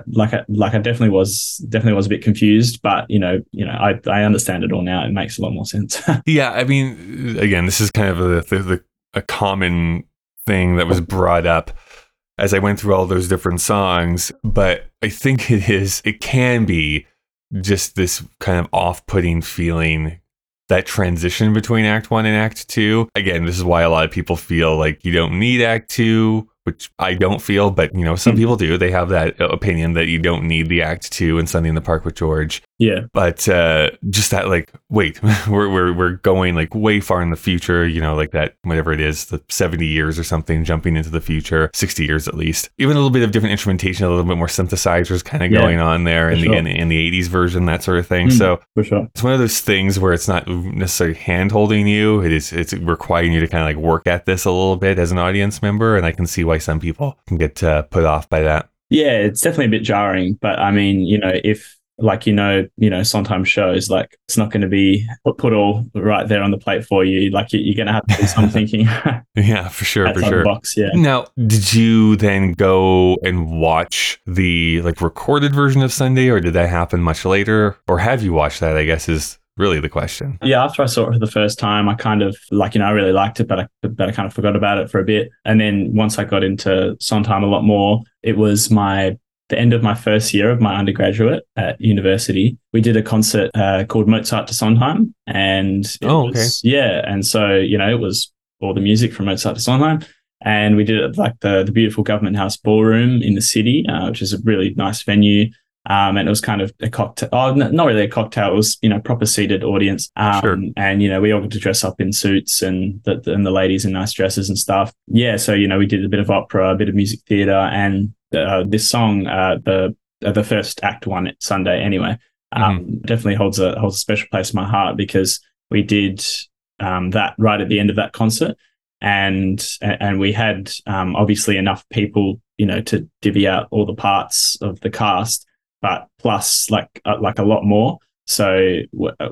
like 0.07 0.33
I, 0.33 0.43
like 0.47 0.73
I 0.73 0.79
definitely 0.79 1.09
was 1.09 1.57
definitely 1.69 1.93
was 1.93 2.07
a 2.07 2.09
bit 2.09 2.23
confused, 2.23 2.81
but 2.81 3.05
you 3.09 3.19
know 3.19 3.39
you 3.51 3.65
know 3.65 3.71
I 3.71 3.99
I 4.07 4.23
understand 4.23 4.63
it 4.63 4.71
all 4.71 4.81
now. 4.81 5.05
It 5.05 5.11
makes 5.11 5.37
a 5.37 5.41
lot 5.41 5.53
more 5.53 5.65
sense. 5.65 6.01
Yeah, 6.25 6.51
I 6.51 6.63
mean, 6.63 7.37
again, 7.39 7.65
this 7.65 7.81
is 7.81 7.91
kind 7.91 8.09
of 8.09 8.19
a, 8.19 8.41
the, 8.41 8.63
the, 8.63 8.83
a 9.13 9.21
common 9.21 10.03
thing 10.45 10.77
that 10.77 10.87
was 10.87 11.01
brought 11.01 11.45
up 11.45 11.71
as 12.39 12.53
I 12.53 12.59
went 12.59 12.79
through 12.79 12.93
all 12.95 13.05
those 13.05 13.27
different 13.27 13.61
songs, 13.61 14.31
but 14.43 14.85
I 15.01 15.09
think 15.09 15.51
it 15.51 15.69
is, 15.69 16.01
it 16.05 16.21
can 16.21 16.65
be 16.65 17.05
just 17.61 17.95
this 17.95 18.23
kind 18.39 18.59
of 18.59 18.67
off 18.73 19.05
putting 19.05 19.41
feeling 19.41 20.19
that 20.69 20.85
transition 20.85 21.51
between 21.53 21.83
Act 21.85 22.11
One 22.11 22.25
and 22.25 22.35
Act 22.35 22.67
Two. 22.69 23.09
Again, 23.15 23.45
this 23.45 23.57
is 23.57 23.63
why 23.63 23.81
a 23.81 23.89
lot 23.89 24.05
of 24.05 24.11
people 24.11 24.35
feel 24.35 24.77
like 24.77 25.03
you 25.03 25.11
don't 25.11 25.39
need 25.39 25.61
Act 25.61 25.89
Two. 25.89 26.47
Which 26.65 26.91
I 26.99 27.15
don't 27.15 27.41
feel, 27.41 27.71
but 27.71 27.95
you 27.95 28.03
know, 28.03 28.15
some 28.15 28.33
Hmm. 28.33 28.39
people 28.39 28.55
do. 28.55 28.77
They 28.77 28.91
have 28.91 29.09
that 29.09 29.39
opinion 29.41 29.93
that 29.93 30.05
you 30.07 30.19
don't 30.19 30.43
need 30.43 30.69
the 30.69 30.83
Act 30.83 31.11
Two 31.11 31.39
and 31.39 31.49
Sunday 31.49 31.69
in 31.69 31.73
the 31.73 31.81
Park 31.81 32.05
with 32.05 32.13
George 32.15 32.61
yeah, 32.79 33.01
but 33.13 33.47
uh 33.49 33.89
just 34.09 34.31
that 34.31 34.47
like 34.47 34.71
wait 34.89 35.21
we're, 35.49 35.69
we're 35.69 35.93
we're 35.93 36.13
going 36.13 36.55
like 36.55 36.73
way 36.73 36.99
far 36.99 37.21
in 37.21 37.29
the 37.29 37.35
future 37.35 37.85
you 37.87 37.99
know 38.01 38.15
like 38.15 38.31
that 38.31 38.55
whatever 38.63 38.91
it 38.93 39.01
is 39.01 39.25
the 39.25 39.41
70 39.49 39.85
years 39.85 40.17
or 40.17 40.23
something 40.23 40.63
jumping 40.63 40.95
into 40.95 41.09
the 41.09 41.21
future 41.21 41.69
60 41.73 42.05
years 42.05 42.27
at 42.27 42.35
least 42.35 42.69
even 42.77 42.93
a 42.95 42.99
little 42.99 43.09
bit 43.11 43.21
of 43.23 43.31
different 43.31 43.51
instrumentation 43.51 44.05
a 44.05 44.09
little 44.09 44.23
bit 44.23 44.37
more 44.37 44.47
synthesizers 44.47 45.23
kind 45.23 45.43
of 45.43 45.51
Yeah, 45.51 45.59
going 45.61 45.79
on 45.79 46.05
there 46.05 46.29
in 46.29 46.37
for 46.37 46.41
the 46.41 46.47
sure. 46.47 46.55
in, 46.57 46.67
in 46.67 46.87
the 46.89 47.11
80s 47.21 47.27
version 47.27 47.65
that 47.65 47.83
sort 47.83 47.99
of 47.99 48.07
thing 48.07 48.27
Mm. 48.29 48.37
so 48.37 48.59
for 48.73 48.83
sure. 48.83 49.07
it's 49.13 49.23
one 49.23 49.33
of 49.33 49.39
those 49.39 49.59
things 49.61 49.99
where 49.99 50.13
it's 50.13 50.27
not 50.27 50.47
necessarily 50.47 51.15
hand 51.17 51.51
holding 51.51 51.87
you 51.87 52.21
it 52.23 52.31
is 52.31 52.51
it's 52.53 52.73
requiring 52.73 53.33
you 53.33 53.39
to 53.41 53.47
kind 53.47 53.61
of 53.63 53.67
like 53.67 53.83
work 53.83 54.07
at 54.07 54.25
this 54.25 54.45
a 54.45 54.51
little 54.51 54.77
bit 54.77 54.97
as 54.99 55.11
an 55.11 55.17
audience 55.17 55.61
member 55.61 55.97
and 55.97 56.05
i 56.05 56.11
can 56.11 56.25
see 56.27 56.43
why 56.43 56.57
some 56.57 56.79
people 56.79 57.17
can 57.27 57.37
get 57.37 57.61
uh, 57.63 57.81
put 57.83 58.05
off 58.05 58.29
by 58.29 58.39
that 58.41 58.69
Yeah, 58.89 59.11
it's 59.19 59.41
definitely 59.41 59.65
a 59.65 59.69
bit 59.79 59.83
jarring, 59.83 60.37
but 60.41 60.57
I 60.59 60.71
mean, 60.71 61.01
you 61.01 61.19
know, 61.19 61.31
if 61.43 61.77
like 62.01 62.25
you 62.25 62.33
know, 62.33 62.67
you 62.77 62.89
know, 62.89 63.03
Sondheim 63.03 63.43
shows 63.43 63.89
like 63.89 64.17
it's 64.27 64.37
not 64.37 64.51
going 64.51 64.61
to 64.61 64.67
be 64.67 65.07
put, 65.37 65.53
all 65.53 65.85
right 65.95 66.27
there 66.27 66.43
on 66.43 66.51
the 66.51 66.57
plate 66.57 66.85
for 66.85 67.03
you. 67.03 67.29
Like 67.31 67.51
you, 67.53 67.59
you're 67.59 67.75
going 67.75 67.87
to 67.87 67.93
have 67.93 68.05
to 68.07 68.15
do 68.15 68.27
some 68.27 68.49
thinking 68.59 68.81
yeah 69.35 69.67
for 69.67 69.85
sure 69.85 70.13
for 70.13 70.21
sure 70.21 70.43
box. 70.43 70.77
Yeah. 70.77 70.89
Now, 70.93 71.27
did 71.47 71.73
you 71.73 72.15
then 72.15 72.53
go 72.53 73.17
and 73.23 73.59
watch 73.59 74.19
the 74.25 74.81
like 74.81 75.01
recorded 75.01 75.53
version 75.53 75.81
of 75.81 75.91
Sunday, 75.91 76.29
or 76.29 76.39
did 76.39 76.53
that 76.53 76.69
happen 76.69 77.01
much 77.01 77.25
later? 77.25 77.77
Or 77.87 77.99
have 77.99 78.23
you 78.23 78.33
watched 78.33 78.59
that? 78.59 78.77
I 78.77 78.85
guess 78.85 79.09
is 79.09 79.39
really 79.59 79.79
the 79.79 79.89
question. 79.89 80.39
Yeah, 80.41 80.63
after 80.63 80.81
I 80.81 80.85
saw 80.85 81.07
it 81.09 81.13
for 81.13 81.19
the 81.19 81.27
first 81.27 81.59
time, 81.59 81.89
I 81.89 81.93
kind 81.95 82.23
of 82.23 82.35
like 82.49 82.73
you 82.73 82.79
know 82.79 82.87
I 82.87 82.91
really 82.91 83.11
liked 83.11 83.39
it, 83.39 83.47
but 83.47 83.59
I 83.59 83.67
but 83.81 84.09
I 84.09 84.11
kind 84.11 84.25
of 84.25 84.33
forgot 84.33 84.55
about 84.55 84.79
it 84.79 84.89
for 84.89 84.99
a 84.99 85.03
bit. 85.03 85.29
And 85.45 85.59
then 85.59 85.93
once 85.93 86.17
I 86.17 86.23
got 86.23 86.43
into 86.43 86.95
Sondheim 86.99 87.43
a 87.43 87.47
lot 87.47 87.63
more, 87.63 88.01
it 88.23 88.37
was 88.37 88.71
my 88.71 89.17
the 89.49 89.59
end 89.59 89.73
of 89.73 89.81
my 89.83 89.93
first 89.95 90.33
year 90.33 90.49
of 90.51 90.61
my 90.61 90.75
undergraduate 90.77 91.43
at 91.55 91.79
university. 91.81 92.57
We 92.73 92.81
did 92.81 92.95
a 92.95 93.01
concert 93.03 93.51
uh, 93.55 93.83
called 93.85 94.07
Mozart 94.07 94.47
to 94.47 94.53
Sondheim, 94.53 95.13
and 95.27 95.85
Oh, 96.03 96.29
okay. 96.29 96.39
was- 96.39 96.63
yeah, 96.63 97.01
and 97.11 97.25
so 97.25 97.55
you 97.55 97.77
know 97.77 97.89
it 97.89 97.99
was 97.99 98.31
all 98.61 98.73
the 98.73 98.81
music 98.81 99.13
from 99.13 99.25
Mozart 99.25 99.55
to 99.55 99.61
Sondheim. 99.61 100.01
And 100.41 100.77
we 100.77 100.85
did 100.85 100.97
it 100.99 101.03
at 101.03 101.17
like 101.17 101.37
the, 101.41 101.63
the 101.65 101.71
beautiful 101.73 102.01
Government 102.03 102.37
House 102.37 102.55
Ballroom 102.55 103.21
in 103.21 103.35
the 103.35 103.41
city, 103.41 103.85
uh, 103.89 104.07
which 104.09 104.21
is 104.21 104.31
a 104.31 104.37
really 104.45 104.73
nice 104.77 105.03
venue. 105.03 105.49
Um, 105.89 106.15
and 106.17 106.27
it 106.27 106.29
was 106.29 106.39
kind 106.41 106.61
of 106.61 106.71
a 106.81 106.89
cocktail. 106.89 107.27
Oh, 107.33 107.53
not 107.53 107.87
really 107.87 108.03
a 108.03 108.07
cocktail. 108.07 108.51
It 108.51 108.55
was 108.55 108.77
you 108.81 108.89
know 108.89 108.99
proper 108.99 109.25
seated 109.25 109.63
audience. 109.63 110.09
Um, 110.15 110.41
Sure. 110.41 110.57
And 110.77 111.01
you 111.01 111.09
know 111.09 111.19
we 111.19 111.31
all 111.31 111.41
got 111.41 111.51
to 111.51 111.59
dress 111.59 111.83
up 111.83 111.99
in 111.99 112.13
suits 112.13 112.61
and 112.61 113.01
the, 113.05 113.21
and 113.33 113.45
the 113.45 113.51
ladies 113.51 113.83
in 113.85 113.91
nice 113.93 114.13
dresses 114.13 114.47
and 114.49 114.57
stuff. 114.57 114.93
Yeah. 115.07 115.35
So 115.37 115.53
you 115.53 115.67
know 115.67 115.77
we 115.79 115.85
did 115.87 116.05
a 116.05 116.09
bit 116.09 116.19
of 116.19 116.29
opera, 116.29 116.71
a 116.71 116.75
bit 116.75 116.89
of 116.89 116.95
music 116.95 117.21
theater, 117.27 117.51
and 117.57 118.13
uh, 118.33 118.63
this 118.67 118.89
song, 118.89 119.27
uh, 119.27 119.57
the 119.63 119.95
uh, 120.25 120.31
the 120.31 120.43
first 120.43 120.79
act 120.83 121.07
one 121.07 121.27
at 121.27 121.41
Sunday 121.41 121.81
anyway, 121.81 122.17
um, 122.51 122.99
definitely 123.01 123.35
holds 123.35 123.59
a 123.59 123.79
holds 123.79 123.95
a 123.95 123.99
special 123.99 124.27
place 124.29 124.51
in 124.51 124.57
my 124.57 124.67
heart 124.67 124.97
because 124.97 125.39
we 125.71 125.83
did 125.83 126.25
um, 126.79 127.11
that 127.11 127.35
right 127.37 127.61
at 127.61 127.69
the 127.69 127.79
end 127.79 127.89
of 127.89 127.95
that 127.95 128.13
concert, 128.13 128.57
and 129.01 129.65
and 129.81 130.19
we 130.19 130.31
had 130.31 130.71
um, 130.87 131.15
obviously 131.15 131.57
enough 131.57 131.87
people, 131.89 132.41
you 132.57 132.65
know, 132.65 132.81
to 132.81 133.07
divvy 133.21 133.47
out 133.47 133.67
all 133.71 133.85
the 133.85 133.93
parts 133.93 134.57
of 134.61 134.79
the 134.81 134.89
cast, 134.89 135.45
but 135.81 136.07
plus 136.19 136.69
like 136.69 137.01
uh, 137.05 137.17
like 137.19 137.39
a 137.39 137.43
lot 137.43 137.63
more. 137.63 137.99
So 138.29 138.81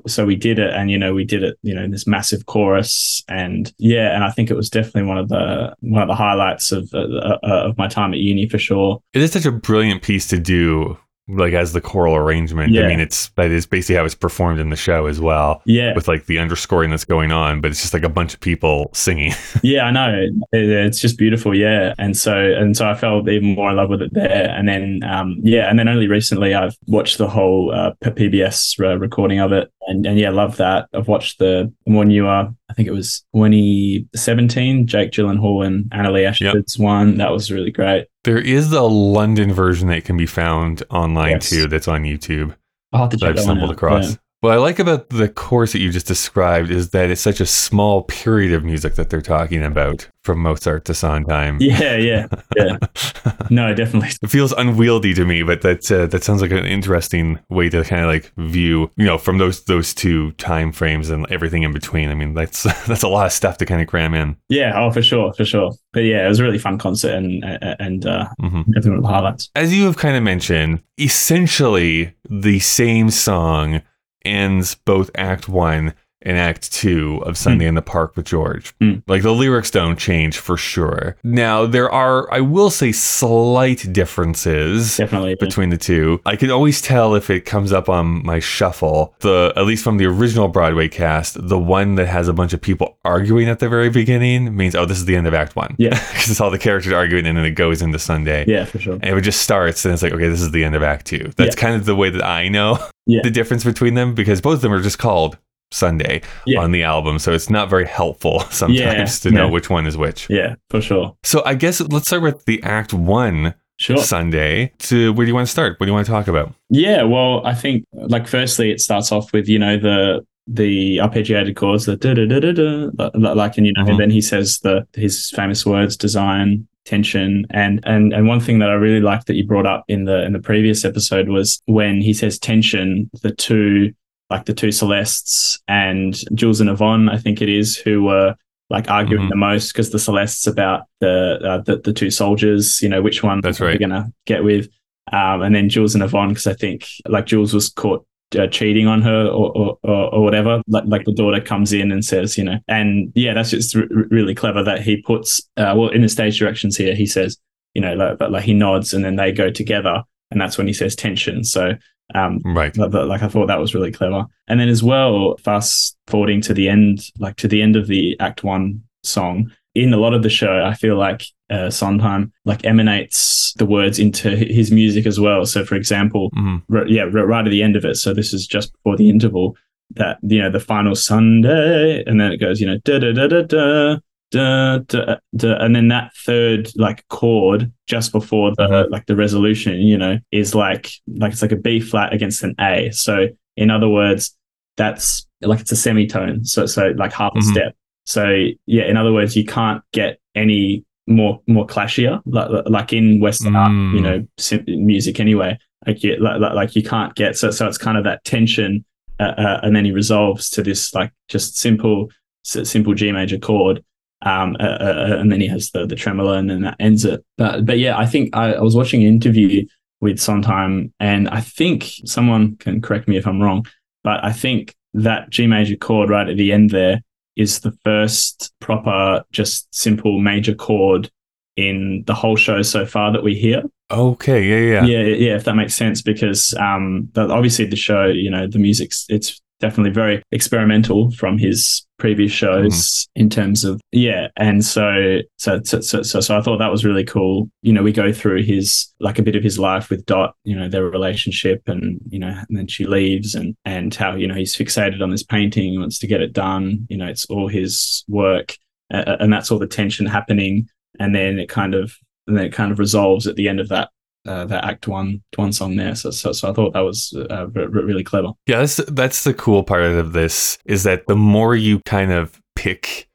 so 0.07 0.25
we 0.25 0.35
did 0.35 0.57
it, 0.57 0.73
and 0.73 0.89
you 0.89 0.97
know 0.97 1.13
we 1.13 1.23
did 1.23 1.43
it, 1.43 1.59
you 1.61 1.75
know, 1.75 1.83
in 1.83 1.91
this 1.91 2.07
massive 2.07 2.47
chorus, 2.47 3.23
and 3.27 3.71
yeah, 3.77 4.15
and 4.15 4.23
I 4.23 4.31
think 4.31 4.49
it 4.49 4.55
was 4.55 4.71
definitely 4.71 5.03
one 5.03 5.19
of 5.19 5.29
the 5.29 5.75
one 5.81 6.01
of 6.01 6.07
the 6.07 6.15
highlights 6.15 6.71
of 6.71 6.91
uh, 6.95 7.37
uh, 7.43 7.69
of 7.69 7.77
my 7.77 7.87
time 7.87 8.11
at 8.13 8.19
uni 8.19 8.49
for 8.49 8.57
sure. 8.57 8.99
It 9.13 9.21
is 9.21 9.31
such 9.31 9.45
a 9.45 9.51
brilliant 9.51 10.01
piece 10.01 10.25
to 10.29 10.39
do, 10.39 10.97
like 11.29 11.53
as 11.53 11.73
the 11.73 11.81
choral 11.81 12.15
arrangement. 12.15 12.77
I 12.77 12.87
mean, 12.87 12.99
it's 12.99 13.29
that 13.29 13.51
is 13.51 13.65
basically 13.65 13.95
how 13.95 14.05
it's 14.05 14.15
performed 14.15 14.59
in 14.59 14.69
the 14.69 14.75
show 14.75 15.07
as 15.07 15.19
well, 15.19 15.61
Yeah, 15.65 15.93
with 15.95 16.07
like 16.07 16.25
the 16.25 16.39
underscoring 16.39 16.89
that's 16.89 17.05
going 17.05 17.31
on. 17.31 17.61
But 17.61 17.71
it's 17.71 17.81
just 17.81 17.93
like 17.93 18.03
a 18.03 18.09
bunch 18.09 18.33
of 18.33 18.39
people 18.39 18.89
singing. 18.93 19.33
yeah, 19.63 19.83
I 19.83 19.91
know. 19.91 20.13
It- 20.51 20.67
it's 20.87 20.99
just 21.01 21.17
beautiful, 21.17 21.55
yeah. 21.55 21.93
And 21.97 22.15
so 22.15 22.35
and 22.37 22.75
so 22.77 22.89
I 22.89 22.93
fell 22.95 23.27
even 23.29 23.55
more 23.55 23.69
in 23.69 23.75
love 23.75 23.89
with 23.89 24.01
it 24.01 24.13
there. 24.13 24.49
And 24.49 24.67
then 24.67 25.01
um, 25.03 25.37
yeah, 25.43 25.69
and 25.69 25.77
then 25.77 25.87
only 25.87 26.07
recently 26.07 26.53
I've 26.53 26.75
watched 26.87 27.17
the 27.17 27.27
whole 27.29 27.73
uh, 27.73 27.91
PBS 28.03 28.79
uh, 28.83 28.97
recording 28.97 29.39
of 29.39 29.51
it, 29.51 29.71
and 29.87 30.05
and 30.05 30.19
yeah, 30.19 30.29
love 30.29 30.57
that. 30.57 30.87
I've 30.93 31.07
watched 31.07 31.39
the 31.39 31.73
more 31.87 32.05
newer. 32.05 32.53
I 32.69 32.73
think 32.73 32.87
it 32.87 32.91
was 32.93 33.23
2017. 33.35 34.87
Jake 34.87 35.11
Gyllenhaal 35.11 35.65
and 35.65 35.85
Annaleigh 35.91 36.27
Ashford's 36.27 36.77
one. 36.77 37.17
That 37.17 37.31
was 37.31 37.51
really 37.51 37.71
great. 37.71 38.07
there 38.23 38.37
is 38.39 38.69
the 38.69 38.81
London 38.87 39.53
version 39.53 39.87
that 39.87 40.03
can 40.05 40.17
be 40.17 40.25
found 40.25 40.83
online 40.89 41.31
Yes. 41.31 41.49
too. 41.49 41.67
That's 41.67 41.87
on 41.87 42.03
YouTube. 42.03 42.55
I'll 42.93 43.01
have 43.01 43.09
to 43.11 43.17
check 43.17 43.29
I've 43.37 43.39
stumbled 43.39 43.71
across. 43.71 44.11
Yeah. 44.11 44.15
What 44.41 44.53
I 44.53 44.57
like 44.57 44.77
about 44.77 45.09
the 45.09 45.29
course 45.29 45.71
that 45.71 45.79
you 45.79 45.91
just 45.91 46.05
described 46.05 46.69
is 46.69 46.91
that 46.91 47.09
it's 47.09 47.21
such 47.21 47.39
a 47.39 47.45
small 47.45 48.03
period 48.03 48.53
of 48.53 48.63
music 48.63 48.93
that 48.93 49.09
they're 49.09 49.19
talking 49.19 49.63
about 49.63 50.07
from 50.23 50.39
Mozart 50.43 50.85
to 50.85 50.93
Sondheim. 50.93 51.57
Yeah, 51.67 51.95
yeah, 51.95 52.27
yeah. 52.55 52.77
No, 53.49 53.73
definitely. 53.73 54.09
It 54.21 54.29
feels 54.29 54.51
unwieldy 54.51 55.15
to 55.15 55.25
me, 55.25 55.41
but 55.41 55.61
that 55.61 55.91
uh, 55.91 56.05
that 56.07 56.23
sounds 56.23 56.43
like 56.43 56.51
an 56.51 56.67
interesting 56.67 57.39
way 57.49 57.69
to 57.69 57.83
kind 57.83 58.03
of 58.03 58.07
like 58.09 58.31
view, 58.37 58.91
you 58.95 59.05
know, 59.05 59.17
from 59.17 59.39
those 59.39 59.63
those 59.63 59.95
two 59.95 60.33
time 60.33 60.71
frames 60.71 61.09
and 61.09 61.25
everything 61.31 61.63
in 61.63 61.73
between. 61.73 62.09
I 62.09 62.13
mean, 62.13 62.35
that's 62.35 62.63
that's 62.87 63.03
a 63.03 63.07
lot 63.07 63.25
of 63.25 63.31
stuff 63.31 63.57
to 63.57 63.65
kind 63.65 63.81
of 63.81 63.87
cram 63.87 64.13
in. 64.13 64.37
Yeah, 64.49 64.73
oh, 64.75 64.91
for 64.91 65.01
sure, 65.01 65.33
for 65.33 65.45
sure. 65.45 65.71
But 65.93 66.01
yeah, 66.01 66.25
it 66.25 66.29
was 66.29 66.39
a 66.39 66.43
really 66.43 66.59
fun 66.59 66.77
concert 66.77 67.15
and 67.15 67.43
and 67.43 68.05
uh, 68.05 68.27
hmm 68.39 68.61
definitely 68.67 68.91
one 68.91 68.97
of 68.99 69.03
the 69.03 69.09
highlights. 69.09 69.49
As 69.55 69.75
you 69.75 69.85
have 69.85 69.97
kind 69.97 70.15
of 70.15 70.21
mentioned, 70.21 70.83
essentially 70.99 72.13
the 72.29 72.59
same 72.59 73.09
song 73.09 73.81
ends 74.27 74.75
both 74.75 75.09
Act 75.15 75.47
One 75.49 75.93
and 76.23 76.35
Act 76.35 76.73
Two 76.73 77.21
of 77.25 77.37
Sunday 77.37 77.67
in 77.67 77.75
the 77.75 77.81
Park 77.81 78.17
with 78.17 78.25
George. 78.25 78.73
Mm. 78.79 79.03
Like 79.07 79.21
the 79.21 79.31
lyrics 79.31 79.69
don't 79.69 79.97
change 79.99 80.39
for 80.39 80.57
sure. 80.57 81.15
Now 81.23 81.67
there 81.67 81.89
are, 81.91 82.29
I 82.33 82.41
will 82.41 82.71
say, 82.71 82.91
slight 82.91 83.93
differences 83.93 84.97
Definitely. 84.97 85.35
between 85.35 85.69
the 85.69 85.77
two. 85.77 86.19
I 86.25 86.35
can 86.35 86.49
always 86.51 86.81
tell 86.81 87.13
if 87.15 87.29
it 87.29 87.41
comes 87.45 87.71
up 87.71 87.87
on 87.87 88.25
my 88.25 88.39
shuffle. 88.39 89.13
The 89.19 89.53
at 89.55 89.65
least 89.65 89.83
from 89.83 89.97
the 89.97 90.05
original 90.05 90.47
Broadway 90.47 90.87
cast, 90.89 91.37
the 91.47 91.59
one 91.59 91.95
that 91.95 92.07
has 92.07 92.27
a 92.27 92.33
bunch 92.33 92.51
of 92.51 92.61
people 92.61 92.97
arguing 93.05 93.47
at 93.47 93.59
the 93.59 93.69
very 93.69 93.89
beginning 93.89 94.55
means 94.57 94.75
oh, 94.75 94.85
this 94.85 94.97
is 94.97 95.05
the 95.05 95.15
end 95.15 95.27
of 95.27 95.33
Act 95.35 95.55
One. 95.55 95.75
Yeah. 95.77 95.89
because 96.11 96.31
it's 96.31 96.41
all 96.41 96.49
the 96.51 96.57
characters 96.59 96.93
arguing, 96.93 97.27
and 97.27 97.37
then 97.37 97.45
it 97.45 97.51
goes 97.51 97.81
into 97.83 97.99
Sunday. 97.99 98.43
Yeah, 98.47 98.65
for 98.65 98.79
sure. 98.79 98.97
And 99.01 99.17
it 99.17 99.21
just 99.21 99.41
starts, 99.41 99.85
and 99.85 99.93
it's 99.93 100.01
like, 100.03 100.13
okay, 100.13 100.27
this 100.29 100.41
is 100.41 100.51
the 100.51 100.63
end 100.63 100.75
of 100.75 100.81
Act 100.83 101.05
Two. 101.05 101.31
That's 101.37 101.55
Yeah. 101.55 101.61
kind 101.61 101.75
of 101.75 101.85
the 101.85 101.95
way 101.95 102.09
that 102.09 102.23
I 102.25 102.47
know 102.49 102.79
Yeah. 103.07 103.21
the 103.23 103.31
difference 103.31 103.63
between 103.63 103.93
them 103.95 104.13
because 104.13 104.41
both 104.41 104.55
of 104.55 104.61
them 104.61 104.73
are 104.73 104.81
just 104.81 104.99
called 104.99 105.37
Sunday 105.71 106.21
Yeah. 106.45 106.61
on 106.61 106.71
the 106.71 106.83
album, 106.83 107.19
so 107.19 107.33
it's 107.33 107.49
not 107.49 107.69
very 107.69 107.85
helpful 107.87 108.39
sometimes 108.51 109.25
Yeah. 109.25 109.29
to 109.29 109.31
know 109.35 109.47
which 109.49 109.69
one 109.69 109.85
is 109.87 109.97
which. 109.97 110.29
Yeah, 110.29 110.55
for 110.69 110.81
sure. 110.81 111.15
So 111.23 111.41
I 111.45 111.55
guess 111.55 111.81
let's 111.81 112.07
start 112.07 112.21
with 112.23 112.45
the 112.45 112.61
Act 112.63 112.93
One 112.93 113.53
Sure. 113.79 113.97
Sunday. 113.97 114.71
To 114.79 115.13
where 115.13 115.25
do 115.25 115.29
you 115.29 115.35
want 115.35 115.45
to 115.47 115.51
start? 115.51 115.79
What 115.79 115.85
do 115.85 115.89
you 115.91 115.93
want 115.93 116.05
to 116.07 116.11
talk 116.11 116.27
about? 116.27 116.53
Yeah, 116.69 117.03
well, 117.03 117.45
I 117.45 117.53
think 117.53 117.83
like 117.93 118.27
firstly 118.27 118.71
it 118.71 118.79
starts 118.81 119.11
off 119.11 119.31
with 119.33 119.47
you 119.47 119.59
know 119.59 119.77
the 119.77 120.25
the 120.47 120.97
arpeggiated 120.97 121.55
chords, 121.57 121.85
the 121.85 121.95
da 121.97 122.13
da 122.13 122.25
da 122.25 122.39
da 122.39 122.51
da, 122.53 123.33
like 123.33 123.57
and 123.57 123.67
you 123.67 123.73
know, 123.73 123.83
Mhm. 123.83 123.89
and 123.91 123.99
then 123.99 124.09
he 124.09 124.21
says 124.21 124.59
the 124.59 124.87
his 124.95 125.29
famous 125.35 125.65
words, 125.65 125.95
design, 125.97 126.65
tension, 126.87 127.45
and 127.51 127.79
and 127.83 128.13
and 128.13 128.27
one 128.27 128.39
thing 128.39 128.59
that 128.59 128.69
I 128.69 128.73
really 128.73 129.01
liked 129.01 129.27
that 129.27 129.35
you 129.35 129.45
brought 129.45 129.65
up 129.67 129.83
in 129.87 130.05
the 130.05 130.23
in 130.25 130.33
the 130.33 130.39
previous 130.39 130.83
episode 130.85 131.29
was 131.29 131.61
when 131.65 132.01
he 132.01 132.13
says 132.13 132.39
tension, 132.39 133.09
the 133.21 133.31
two 133.35 133.93
like 134.29 134.45
the 134.45 134.53
two 134.53 134.71
Celestes 134.71 135.59
and 135.67 136.15
Jules 136.33 136.59
and 136.59 136.69
Yvonne, 136.69 137.07
I 137.09 137.17
think 137.17 137.41
it 137.41 137.47
is, 137.49 137.77
who 137.77 138.03
were 138.03 138.35
like 138.69 138.89
arguing 138.89 139.27
Mhm. 139.27 139.29
the 139.29 139.35
most 139.37 139.71
because 139.71 139.91
the 139.91 139.99
Celestes 139.99 140.47
about 140.47 140.81
the, 140.99 141.39
uh, 141.41 141.57
the 141.59 141.77
the 141.77 141.93
two 141.93 142.09
soldiers, 142.11 142.81
you 142.81 142.89
know, 142.89 143.01
which 143.01 143.23
one 143.23 143.39
That's 143.41 143.59
they're 143.59 143.77
gonna 143.77 144.07
get 144.25 144.43
with. 144.43 144.67
Um, 145.13 145.41
and 145.41 145.55
then 145.55 145.69
Jules 145.69 145.95
and 145.95 146.03
Yvonne 146.03 146.29
because 146.29 146.47
I 146.47 146.53
think 146.53 146.85
like 147.07 147.25
Jules 147.27 147.53
was 147.53 147.69
caught 147.69 148.05
uh, 148.37 148.47
cheating 148.47 148.87
on 148.87 149.01
her 149.01 149.27
or, 149.27 149.51
or, 149.57 149.77
or, 149.83 150.13
or 150.15 150.23
whatever. 150.23 150.61
Like 150.67 150.83
like 150.87 151.05
the 151.05 151.13
daughter 151.13 151.39
comes 151.41 151.73
in 151.73 151.91
and 151.91 152.03
says, 152.03 152.37
you 152.37 152.43
know, 152.43 152.57
and 152.67 153.11
yeah, 153.15 153.33
that's 153.33 153.51
just 153.51 153.75
r- 153.75 153.85
really 153.89 154.35
clever 154.35 154.63
that 154.63 154.81
he 154.81 155.01
puts 155.01 155.41
uh, 155.57 155.73
well 155.77 155.89
in 155.89 156.01
the 156.01 156.09
stage 156.09 156.39
directions 156.39 156.75
here. 156.77 156.95
He 156.95 157.05
says, 157.05 157.37
you 157.73 157.81
know, 157.81 157.93
like, 157.93 158.17
but 158.17 158.31
like 158.31 158.43
he 158.43 158.53
nods 158.53 158.93
and 158.93 159.05
then 159.05 159.15
they 159.15 159.31
go 159.31 159.49
together, 159.49 160.03
and 160.31 160.41
that's 160.41 160.57
when 160.57 160.67
he 160.67 160.73
says 160.73 160.95
tension. 160.95 161.43
So 161.43 161.73
um, 162.15 162.39
Right. 162.45 162.75
like 162.77 163.21
I 163.21 163.27
thought 163.27 163.47
that 163.47 163.59
was 163.59 163.75
really 163.75 163.91
clever. 163.91 164.25
And 164.47 164.59
then 164.59 164.69
as 164.69 164.81
well, 164.81 165.35
fast 165.43 165.97
forwarding 166.07 166.41
to 166.41 166.53
the 166.53 166.69
end, 166.69 167.01
like 167.19 167.35
to 167.37 167.47
the 167.47 167.61
end 167.61 167.75
of 167.75 167.87
the 167.87 168.15
Act 168.19 168.43
One 168.43 168.83
song. 169.03 169.51
In 169.83 169.93
a 169.93 169.97
lot 169.97 170.13
of 170.13 170.21
the 170.23 170.29
show, 170.29 170.53
I 170.71 170.73
feel 170.73 170.97
like 170.97 171.21
uh, 171.49 171.69
Sondheim 171.69 172.31
like 172.45 172.61
emanates 172.65 173.53
the 173.57 173.65
words 173.65 173.99
into 173.99 174.27
his 174.57 174.71
music 174.71 175.05
as 175.05 175.17
well. 175.19 175.45
So, 175.45 175.63
for 175.63 175.75
example, 175.75 176.29
Mhm. 176.31 176.61
r- 176.73 176.87
yeah, 176.87 177.03
r- 177.03 177.27
right 177.33 177.45
at 177.47 177.51
the 177.51 177.63
end 177.67 177.75
of 177.77 177.85
it. 177.85 177.95
So 177.95 178.13
this 178.13 178.33
is 178.33 178.47
just 178.55 178.67
before 178.73 178.97
the 178.97 179.09
interval. 179.09 179.55
That 179.95 180.17
you 180.21 180.39
know 180.41 180.51
the 180.51 180.59
final 180.73 180.95
Sunday, 180.95 182.03
and 182.07 182.19
then 182.19 182.31
it 182.33 182.37
goes, 182.45 182.59
you 182.61 182.67
know, 182.67 182.77
da 182.83 182.99
da 182.99 183.11
da 183.13 183.27
da 183.27 183.41
da. 183.43 183.97
Da, 184.29 184.79
da, 184.79 185.15
da, 185.37 185.55
and 185.63 185.73
then 185.73 185.87
that 185.87 186.11
third 186.25 186.67
like 186.75 187.07
chord 187.07 187.71
just 187.87 188.11
before 188.11 188.51
the 188.57 188.67
Mhm. 188.67 188.89
like 188.91 189.05
the 189.05 189.15
resolution 189.15 189.79
you 189.79 189.97
know 189.97 190.17
is 190.33 190.53
like 190.53 190.89
like 191.21 191.31
it's 191.31 191.41
like 191.41 191.53
a 191.53 191.61
b 191.67 191.79
flat 191.79 192.11
against 192.13 192.43
an 192.43 192.53
a 192.59 192.89
so 192.91 193.29
in 193.55 193.69
other 193.71 193.87
words 193.87 194.35
that's 194.75 195.25
like 195.41 195.61
it's 195.61 195.71
a 195.71 195.77
semitone 195.77 196.43
so 196.43 196.65
so 196.65 196.81
like 196.97 197.13
half 197.13 197.31
a 197.35 197.39
Mhm. 197.39 197.51
step 197.53 197.73
so 198.13 198.23
yeah 198.65 198.85
in 198.89 198.95
other 198.97 199.11
words 199.13 199.35
you 199.35 199.45
can't 199.45 199.81
get 199.91 200.19
any 200.33 200.83
more 201.07 201.41
more 201.47 201.65
clashier 201.67 202.21
like 202.25 202.49
like 202.77 202.93
in 202.93 203.19
western 203.19 203.55
art 203.55 203.71
Mm. 203.71 203.93
you 203.95 204.01
know 204.01 204.27
sim- 204.37 204.65
music 204.67 205.19
anyway 205.19 205.57
like 205.85 206.03
you 206.03 206.17
like, 206.17 206.39
like- 206.59 206.75
you 206.75 206.83
can't 206.83 207.13
get 207.15 207.37
so 207.37 207.51
so 207.51 207.67
it's 207.67 207.77
kind 207.77 207.97
of 207.97 208.03
that 208.05 208.23
tension 208.23 208.83
uh, 209.19 209.33
uh, 209.45 209.59
and 209.63 209.75
then 209.75 209.83
he 209.85 209.91
resolves 209.91 210.49
to 210.49 210.61
this 210.61 210.93
like 210.93 211.11
just 211.27 211.57
simple 211.57 212.09
simple 212.43 212.93
G 212.93 213.11
major 213.11 213.37
chord 213.37 213.83
um, 214.23 214.55
uh, 214.59 214.63
uh, 214.63 215.17
and 215.19 215.31
then 215.31 215.41
he 215.41 215.47
has 215.47 215.71
the 215.71 215.85
the 215.85 215.95
tremolo 215.95 216.33
and 216.33 216.49
then 216.49 216.61
that 216.61 216.75
ends 216.79 217.03
it 217.05 217.23
but 217.37 217.65
but 217.65 217.77
yeah 217.79 217.97
I 217.97 218.05
think 218.05 218.35
I, 218.35 218.53
I 218.53 218.61
was 218.61 218.75
watching 218.75 219.01
an 219.03 219.09
interview 219.09 219.65
with 220.01 220.19
Sondheim 220.19 220.93
and 220.99 221.27
I 221.29 221.41
think 221.41 221.77
someone 222.05 222.55
can 222.57 222.81
correct 222.81 223.07
me 223.07 223.17
if 223.17 223.25
I'm 223.27 223.41
wrong 223.41 223.65
but 224.03 224.23
I 224.23 224.31
think 224.33 224.75
that 224.93 225.29
G 225.29 225.47
major 225.47 225.75
chord 225.75 226.09
right 226.09 226.27
at 226.29 226.37
the 226.37 226.51
end 226.51 226.69
there 226.71 227.01
is 227.37 227.59
the 227.61 227.71
first 227.83 228.51
proper 228.59 229.23
just 229.31 229.73
simple 229.73 230.19
major 230.19 230.53
chord 230.53 231.09
in 231.55 232.03
the 232.05 232.13
whole 232.13 232.35
show 232.35 232.61
so 232.61 232.85
far 232.85 233.11
that 233.11 233.23
we 233.23 233.33
hear 233.35 233.63
Okay. 233.89 234.43
Yeah. 234.43 234.85
Yeah. 234.85 234.85
yeah, 234.85 235.15
yeah, 235.15 235.35
if 235.35 235.45
that 235.45 235.55
makes 235.55 235.75
sense, 235.75 236.01
because 236.01 236.53
um, 236.55 237.09
obviously 237.15 237.65
the 237.65 237.75
show, 237.75 238.05
you 238.05 238.29
know, 238.29 238.47
the 238.47 238.59
music's 238.59 239.05
it's 239.09 239.41
definitely 239.59 239.91
very 239.91 240.21
experimental 240.31 241.11
from 241.11 241.37
his 241.37 241.85
previous 241.97 242.31
shows 242.31 243.07
in 243.15 243.29
terms 243.29 243.63
of 243.63 243.81
yeah, 243.91 244.27
and 244.37 244.63
so 244.63 245.19
so 245.37 245.61
so 245.63 245.81
so 245.81 246.01
so, 246.03 246.19
so 246.19 246.37
I 246.37 246.41
thought 246.41 246.59
that 246.59 246.71
was 246.71 246.85
really 246.85 247.03
cool. 247.03 247.49
You 247.61 247.73
know, 247.73 247.83
we 247.83 247.91
go 247.91 248.13
through 248.13 248.43
his 248.43 248.87
like 248.99 249.19
a 249.19 249.23
bit 249.23 249.35
of 249.35 249.43
his 249.43 249.57
life 249.57 249.89
with 249.89 250.05
Dot, 250.05 250.35
you 250.43 250.55
know, 250.55 250.69
their 250.69 250.85
relationship, 250.85 251.63
and 251.67 251.99
you 252.09 252.19
know, 252.19 252.35
and 252.47 252.57
then 252.57 252.67
she 252.67 252.85
leaves, 252.85 253.35
and 253.35 253.55
and 253.65 253.93
how 253.93 254.15
you 254.15 254.27
know 254.27 254.35
he's 254.35 254.55
fixated 254.55 255.01
on 255.01 255.09
this 255.09 255.23
painting, 255.23 255.71
he 255.71 255.77
wants 255.77 255.99
to 255.99 256.07
get 256.07 256.21
it 256.21 256.33
done. 256.33 256.85
You 256.89 256.97
know, 256.97 257.07
it's 257.07 257.25
all 257.25 257.47
his 257.47 258.03
work, 258.07 258.55
uh, 258.93 259.17
and 259.19 259.31
that's 259.31 259.51
all 259.51 259.59
the 259.59 259.67
tension 259.67 260.05
happening, 260.05 260.67
and 260.99 261.15
then 261.15 261.39
it 261.39 261.49
kind 261.49 261.73
of 261.73 261.95
and 262.27 262.37
then 262.37 262.45
it 262.45 262.53
kind 262.53 262.71
of 262.71 262.79
resolves 262.79 263.25
at 263.25 263.35
the 263.35 263.47
end 263.47 263.59
of 263.59 263.69
that 263.69 263.89
uh, 264.27 264.45
that 264.45 264.63
act 264.65 264.87
one 264.87 265.21
one 265.35 265.51
song 265.53 265.75
there. 265.75 265.95
So 265.95 266.11
so, 266.11 266.31
so 266.31 266.49
I 266.49 266.53
thought 266.53 266.73
that 266.73 266.81
was 266.81 267.13
uh, 267.29 267.47
re- 267.47 267.65
re- 267.65 267.83
really 267.83 268.03
clever. 268.03 268.29
Yeah, 268.45 268.59
that's 268.59 268.77
that's 268.87 269.23
the 269.23 269.33
cool 269.33 269.63
part 269.63 269.83
of 269.83 270.13
this 270.13 270.57
is 270.65 270.83
that 270.83 271.07
the 271.07 271.15
more 271.15 271.55
you 271.55 271.79
kind 271.85 272.11
of 272.11 272.41
pick 272.55 273.07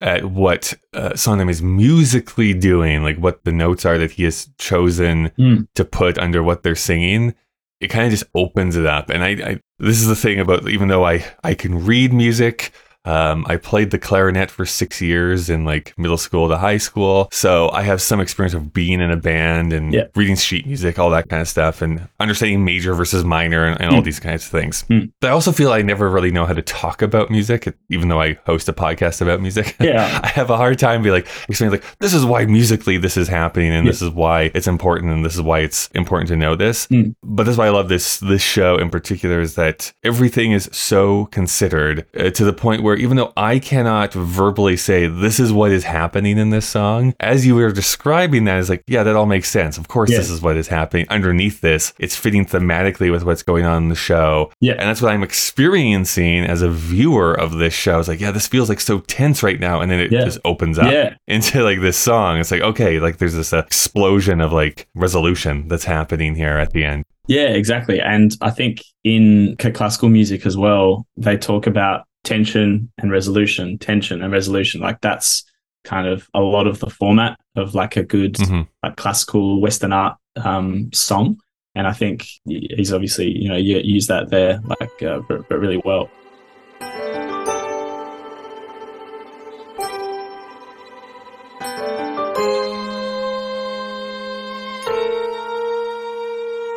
at 0.00 0.24
what 0.24 0.72
uh, 0.94 1.14
Sondheim 1.14 1.50
is 1.50 1.60
musically 1.60 2.54
doing, 2.54 3.02
like 3.02 3.18
what 3.18 3.44
the 3.44 3.52
notes 3.52 3.84
are 3.84 3.98
that 3.98 4.12
he 4.12 4.24
has 4.24 4.48
chosen 4.58 5.28
Mm. 5.38 5.68
to 5.74 5.84
put 5.84 6.18
under 6.18 6.42
what 6.42 6.62
they're 6.62 6.74
singing, 6.74 7.34
it 7.80 7.88
kind 7.88 8.06
of 8.06 8.10
just 8.10 8.24
opens 8.34 8.76
it 8.76 8.86
up. 8.86 9.10
And 9.10 9.22
I, 9.22 9.28
I 9.50 9.60
this 9.78 10.00
is 10.00 10.06
the 10.06 10.16
thing 10.16 10.40
about 10.40 10.68
even 10.68 10.88
though 10.88 11.04
I 11.04 11.24
I 11.44 11.54
can 11.54 11.84
read 11.84 12.12
music. 12.12 12.72
Um, 13.04 13.46
I 13.48 13.56
played 13.56 13.90
the 13.90 13.98
clarinet 13.98 14.50
for 14.50 14.66
six 14.66 15.00
years 15.00 15.48
in 15.48 15.64
like 15.64 15.94
middle 15.96 16.18
school 16.18 16.48
to 16.48 16.56
high 16.58 16.76
school. 16.76 17.28
So 17.32 17.70
I 17.70 17.82
have 17.82 18.02
some 18.02 18.20
experience 18.20 18.52
of 18.54 18.72
being 18.72 19.00
in 19.00 19.10
a 19.10 19.16
band 19.16 19.72
and 19.72 19.92
Yeah. 19.94 20.04
reading 20.14 20.36
sheet 20.36 20.66
music, 20.66 20.98
all 20.98 21.08
that 21.10 21.28
kind 21.28 21.40
of 21.40 21.48
stuff, 21.48 21.80
and 21.80 22.08
understanding 22.20 22.64
major 22.64 22.94
versus 22.94 23.24
minor 23.24 23.64
and, 23.64 23.80
and 23.80 23.90
all 23.94 24.02
Mm. 24.02 24.04
these 24.04 24.20
kinds 24.20 24.44
of 24.44 24.50
things. 24.50 24.84
Mm. 24.90 25.10
But 25.20 25.28
I 25.28 25.30
also 25.30 25.50
feel 25.52 25.72
I 25.72 25.82
never 25.82 26.10
really 26.10 26.30
know 26.30 26.44
how 26.44 26.52
to 26.52 26.62
talk 26.62 27.00
about 27.02 27.30
music, 27.30 27.74
even 27.88 28.08
though 28.08 28.20
I 28.20 28.38
host 28.46 28.68
a 28.68 28.72
podcast 28.72 29.20
about 29.22 29.40
music. 29.40 29.76
Yeah. 29.80 30.20
I 30.22 30.28
have 30.28 30.50
a 30.50 30.56
hard 30.56 30.78
time 30.78 31.02
be 31.02 31.10
like 31.10 31.26
explaining 31.48 31.72
like 31.72 31.84
this 32.00 32.12
is 32.14 32.24
why 32.24 32.44
musically 32.44 32.98
this 32.98 33.16
is 33.16 33.28
happening 33.28 33.72
and 33.72 33.86
Yeah. 33.86 33.92
this 33.92 34.02
is 34.02 34.10
why 34.10 34.50
it's 34.54 34.66
important 34.68 35.10
and 35.12 35.24
this 35.24 35.34
is 35.34 35.40
why 35.42 35.60
it's 35.60 35.88
important 35.94 36.28
to 36.28 36.36
know 36.36 36.54
this. 36.54 36.86
Mm. 36.88 37.14
But 37.24 37.44
that's 37.46 37.56
why 37.58 37.66
I 37.66 37.70
love 37.70 37.88
this 37.88 38.18
this 38.18 38.42
show 38.42 38.76
in 38.76 38.90
particular 38.90 39.40
is 39.40 39.54
that 39.54 39.92
everything 40.04 40.52
is 40.52 40.68
so 40.70 41.26
considered 41.26 42.04
uh, 42.18 42.30
to 42.30 42.44
the 42.44 42.52
point 42.52 42.82
where 42.82 42.89
even 42.96 43.16
though 43.16 43.32
I 43.36 43.58
cannot 43.58 44.12
verbally 44.12 44.76
say 44.76 45.06
this 45.06 45.38
is 45.40 45.52
what 45.52 45.70
is 45.72 45.84
happening 45.84 46.38
in 46.38 46.50
this 46.50 46.66
song, 46.66 47.14
as 47.20 47.46
you 47.46 47.54
were 47.54 47.70
describing 47.72 48.44
that 48.44 48.58
is 48.58 48.68
like 48.68 48.82
yeah 48.86 49.02
that 49.02 49.16
all 49.16 49.26
makes 49.26 49.48
sense. 49.50 49.78
Of 49.78 49.88
course 49.88 50.10
Yeah. 50.10 50.18
this 50.18 50.30
is 50.30 50.40
what 50.42 50.56
is 50.56 50.68
happening 50.68 51.06
underneath 51.08 51.60
this. 51.60 51.92
It's 51.98 52.16
fitting 52.16 52.44
thematically 52.46 53.10
with 53.10 53.24
what's 53.24 53.42
going 53.42 53.64
on 53.64 53.84
in 53.84 53.88
the 53.88 53.94
show. 53.94 54.50
Yeah. 54.60 54.72
And 54.72 54.82
that's 54.88 55.02
what 55.02 55.12
I'm 55.12 55.22
experiencing 55.22 56.44
as 56.44 56.62
a 56.62 56.70
viewer 56.70 57.34
of 57.34 57.52
this 57.58 57.74
show. 57.74 57.98
It's 57.98 58.08
like 58.08 58.20
yeah 58.20 58.30
this 58.30 58.46
feels 58.46 58.68
like 58.68 58.80
so 58.80 59.00
tense 59.00 59.42
right 59.42 59.60
now 59.60 59.80
and 59.80 59.90
then 59.90 60.00
it 60.00 60.10
Yeah. 60.12 60.24
just 60.24 60.38
opens 60.44 60.78
up 60.78 60.90
Yeah, 60.90 61.14
into 61.28 61.62
like 61.62 61.80
this 61.80 61.96
song. 61.96 62.38
It's 62.38 62.50
like, 62.50 62.62
okay, 62.62 62.98
like 62.98 63.18
there's 63.18 63.34
this 63.34 63.52
uh, 63.52 63.58
explosion 63.58 64.40
of 64.40 64.52
like 64.52 64.88
resolution 64.94 65.68
that's 65.68 65.84
happening 65.84 66.34
here 66.34 66.56
at 66.58 66.72
the 66.72 66.84
end. 66.84 67.04
yeah, 67.28 67.48
exactly. 67.48 68.00
And 68.00 68.36
I 68.40 68.50
think 68.50 68.82
in 69.04 69.56
classical 69.74 70.08
music 70.08 70.44
as 70.46 70.56
well, 70.56 71.06
they 71.16 71.36
talk 71.36 71.66
about 71.66 72.04
tension 72.24 72.90
and 72.98 73.10
resolution, 73.10 73.78
tension 73.78 74.22
and 74.22 74.32
resolution. 74.32 74.80
Like 74.80 75.00
that's 75.00 75.44
kind 75.84 76.06
of 76.06 76.28
a 76.34 76.40
lot 76.40 76.66
of 76.66 76.78
the 76.80 76.90
format 76.90 77.38
of 77.56 77.74
like 77.74 77.96
a 77.96 78.02
good 78.04 78.34
Mhm. 78.34 78.68
like 78.82 78.96
classical 78.96 79.60
Western 79.60 79.92
art 79.92 80.16
um, 80.36 80.90
song. 80.92 81.38
And 81.74 81.86
I 81.86 81.92
think 81.92 82.26
he's 82.46 82.92
obviously 82.92 83.28
you 83.30 83.48
know 83.48 83.56
you 83.56 83.78
use 83.78 84.06
that 84.08 84.30
there 84.30 84.60
like 84.66 85.02
uh, 85.02 85.20
but 85.28 85.48
really 85.50 85.80
well. 85.84 86.10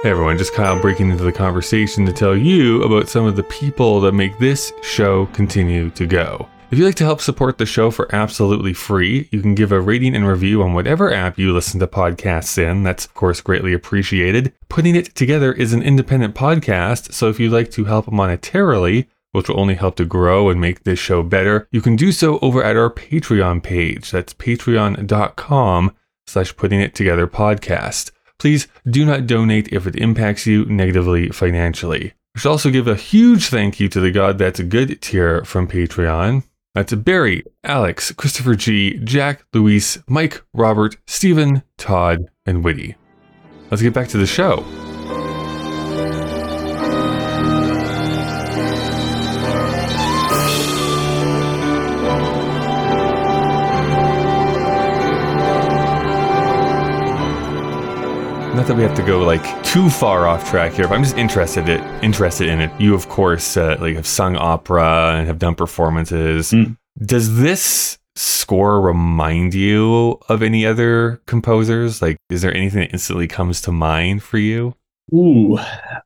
Hey 0.04 0.10
everyone, 0.10 0.38
just 0.38 0.54
Kyle 0.54 0.82
breaking 0.82 1.12
into 1.12 1.24
the 1.24 1.32
conversation 1.32 2.06
to 2.06 2.12
tell 2.12 2.36
you 2.36 2.84
about 2.84 3.08
some 3.08 3.26
of 3.26 3.38
the 3.38 3.44
people 3.44 4.02
that 4.02 4.12
make 4.12 4.38
this 4.38 4.74
show 4.82 5.28
continue 5.28 5.92
to 5.92 6.06
go. 6.06 6.50
If 6.70 6.78
you'd 6.78 6.84
like 6.84 6.96
to 6.96 7.06
help 7.06 7.22
support 7.22 7.58
the 7.58 7.66
show 7.66 7.90
for 7.90 8.14
absolutely 8.14 8.74
free, 8.74 9.30
you 9.32 9.40
can 9.40 9.56
give 9.56 9.72
a 9.72 9.80
rating 9.80 10.14
and 10.14 10.28
review 10.28 10.62
on 10.62 10.74
whatever 10.74 11.14
app 11.14 11.40
you 11.40 11.54
listen 11.54 11.80
to 11.80 11.88
podcasts 11.88 12.58
in. 12.58 12.84
That's, 12.84 13.06
of 13.06 13.14
course, 13.14 13.40
greatly 13.40 13.72
appreciated. 13.72 14.52
Putting 14.68 14.98
it 14.98 15.16
together 15.16 15.54
is 15.54 15.72
an 15.72 15.82
independent 15.82 16.36
podcast, 16.36 17.14
so 17.14 17.30
if 17.30 17.40
you'd 17.40 17.54
like 17.54 17.72
to 17.72 17.86
help 17.86 18.08
monetarily, 18.08 19.08
which 19.32 19.48
will 19.48 19.58
only 19.58 19.76
help 19.76 19.96
to 19.96 20.06
grow 20.06 20.50
and 20.50 20.60
make 20.60 20.84
this 20.84 21.00
show 21.00 21.24
better, 21.24 21.66
you 21.72 21.80
can 21.80 21.96
do 21.96 22.12
so 22.12 22.40
over 22.40 22.62
at 22.62 22.76
our 22.76 22.90
Patreon 22.90 23.64
page. 23.64 24.12
That's 24.12 24.34
patreon.com 24.34 25.96
slash 26.28 26.58
putting 26.58 26.82
it 26.82 26.94
together 26.94 27.26
podcast. 27.26 28.12
Please 28.44 28.68
do 28.86 29.06
not 29.06 29.26
donate 29.26 29.72
if 29.72 29.88
it 29.88 29.96
impacts 29.96 30.46
you 30.46 30.66
negatively 30.66 31.30
financially. 31.30 32.12
I 32.36 32.40
should 32.40 32.50
also 32.50 32.72
give 32.72 32.90
a 32.90 32.96
huge 32.96 33.48
thank 33.48 33.80
you 33.80 33.88
to 33.88 34.02
the 34.02 34.12
God 34.12 34.38
That's 34.38 34.60
Good 34.60 35.02
tier 35.02 35.46
from 35.46 35.66
Patreon. 35.66 36.44
That's 36.76 36.94
Barry, 36.94 37.46
Alex, 37.64 38.12
Christopher 38.12 38.56
G, 38.56 39.00
Jack, 39.02 39.46
Luis, 39.54 39.98
Mike, 40.10 40.44
Robert, 40.54 40.98
Stephen, 41.08 41.64
Todd, 41.78 42.26
and 42.46 42.66
Witty. 42.66 42.96
Let's 43.72 43.82
get 43.82 43.94
back 43.94 44.10
to 44.10 44.18
the 44.18 44.28
show. 44.28 44.58
Not 58.64 58.70
that 58.70 58.78
we 58.78 58.84
have 58.84 58.96
to 58.96 59.04
go 59.04 59.20
like 59.20 59.62
too 59.66 59.90
far 59.90 60.26
off 60.26 60.50
track 60.50 60.72
here, 60.72 60.88
but 60.88 60.96
I'm 60.96 61.04
just 61.04 61.18
interested 61.18 61.68
it 61.68 61.82
interested 62.02 62.48
in 62.48 62.62
it. 62.62 62.72
You, 62.80 62.96
of 62.96 63.10
course, 63.10 63.58
uh, 63.58 63.76
like 63.82 63.98
have 63.98 64.08
sung 64.08 64.38
opera 64.38 65.16
and 65.18 65.28
have 65.28 65.38
done 65.38 65.54
performances. 65.54 66.52
Mm. 66.52 66.78
Does 67.06 67.36
this 67.40 67.98
score 68.16 68.80
remind 68.80 69.54
you 69.54 70.18
of 70.30 70.42
any 70.42 70.66
other 70.66 71.22
composers? 71.26 72.02
Like, 72.02 72.16
is 72.30 72.42
there 72.42 72.56
anything 72.56 72.80
that 72.80 72.94
instantly 72.94 73.28
comes 73.28 73.60
to 73.64 73.74
mind 73.74 74.24
for 74.24 74.38
you? 74.38 74.76
Ooh, 75.14 75.60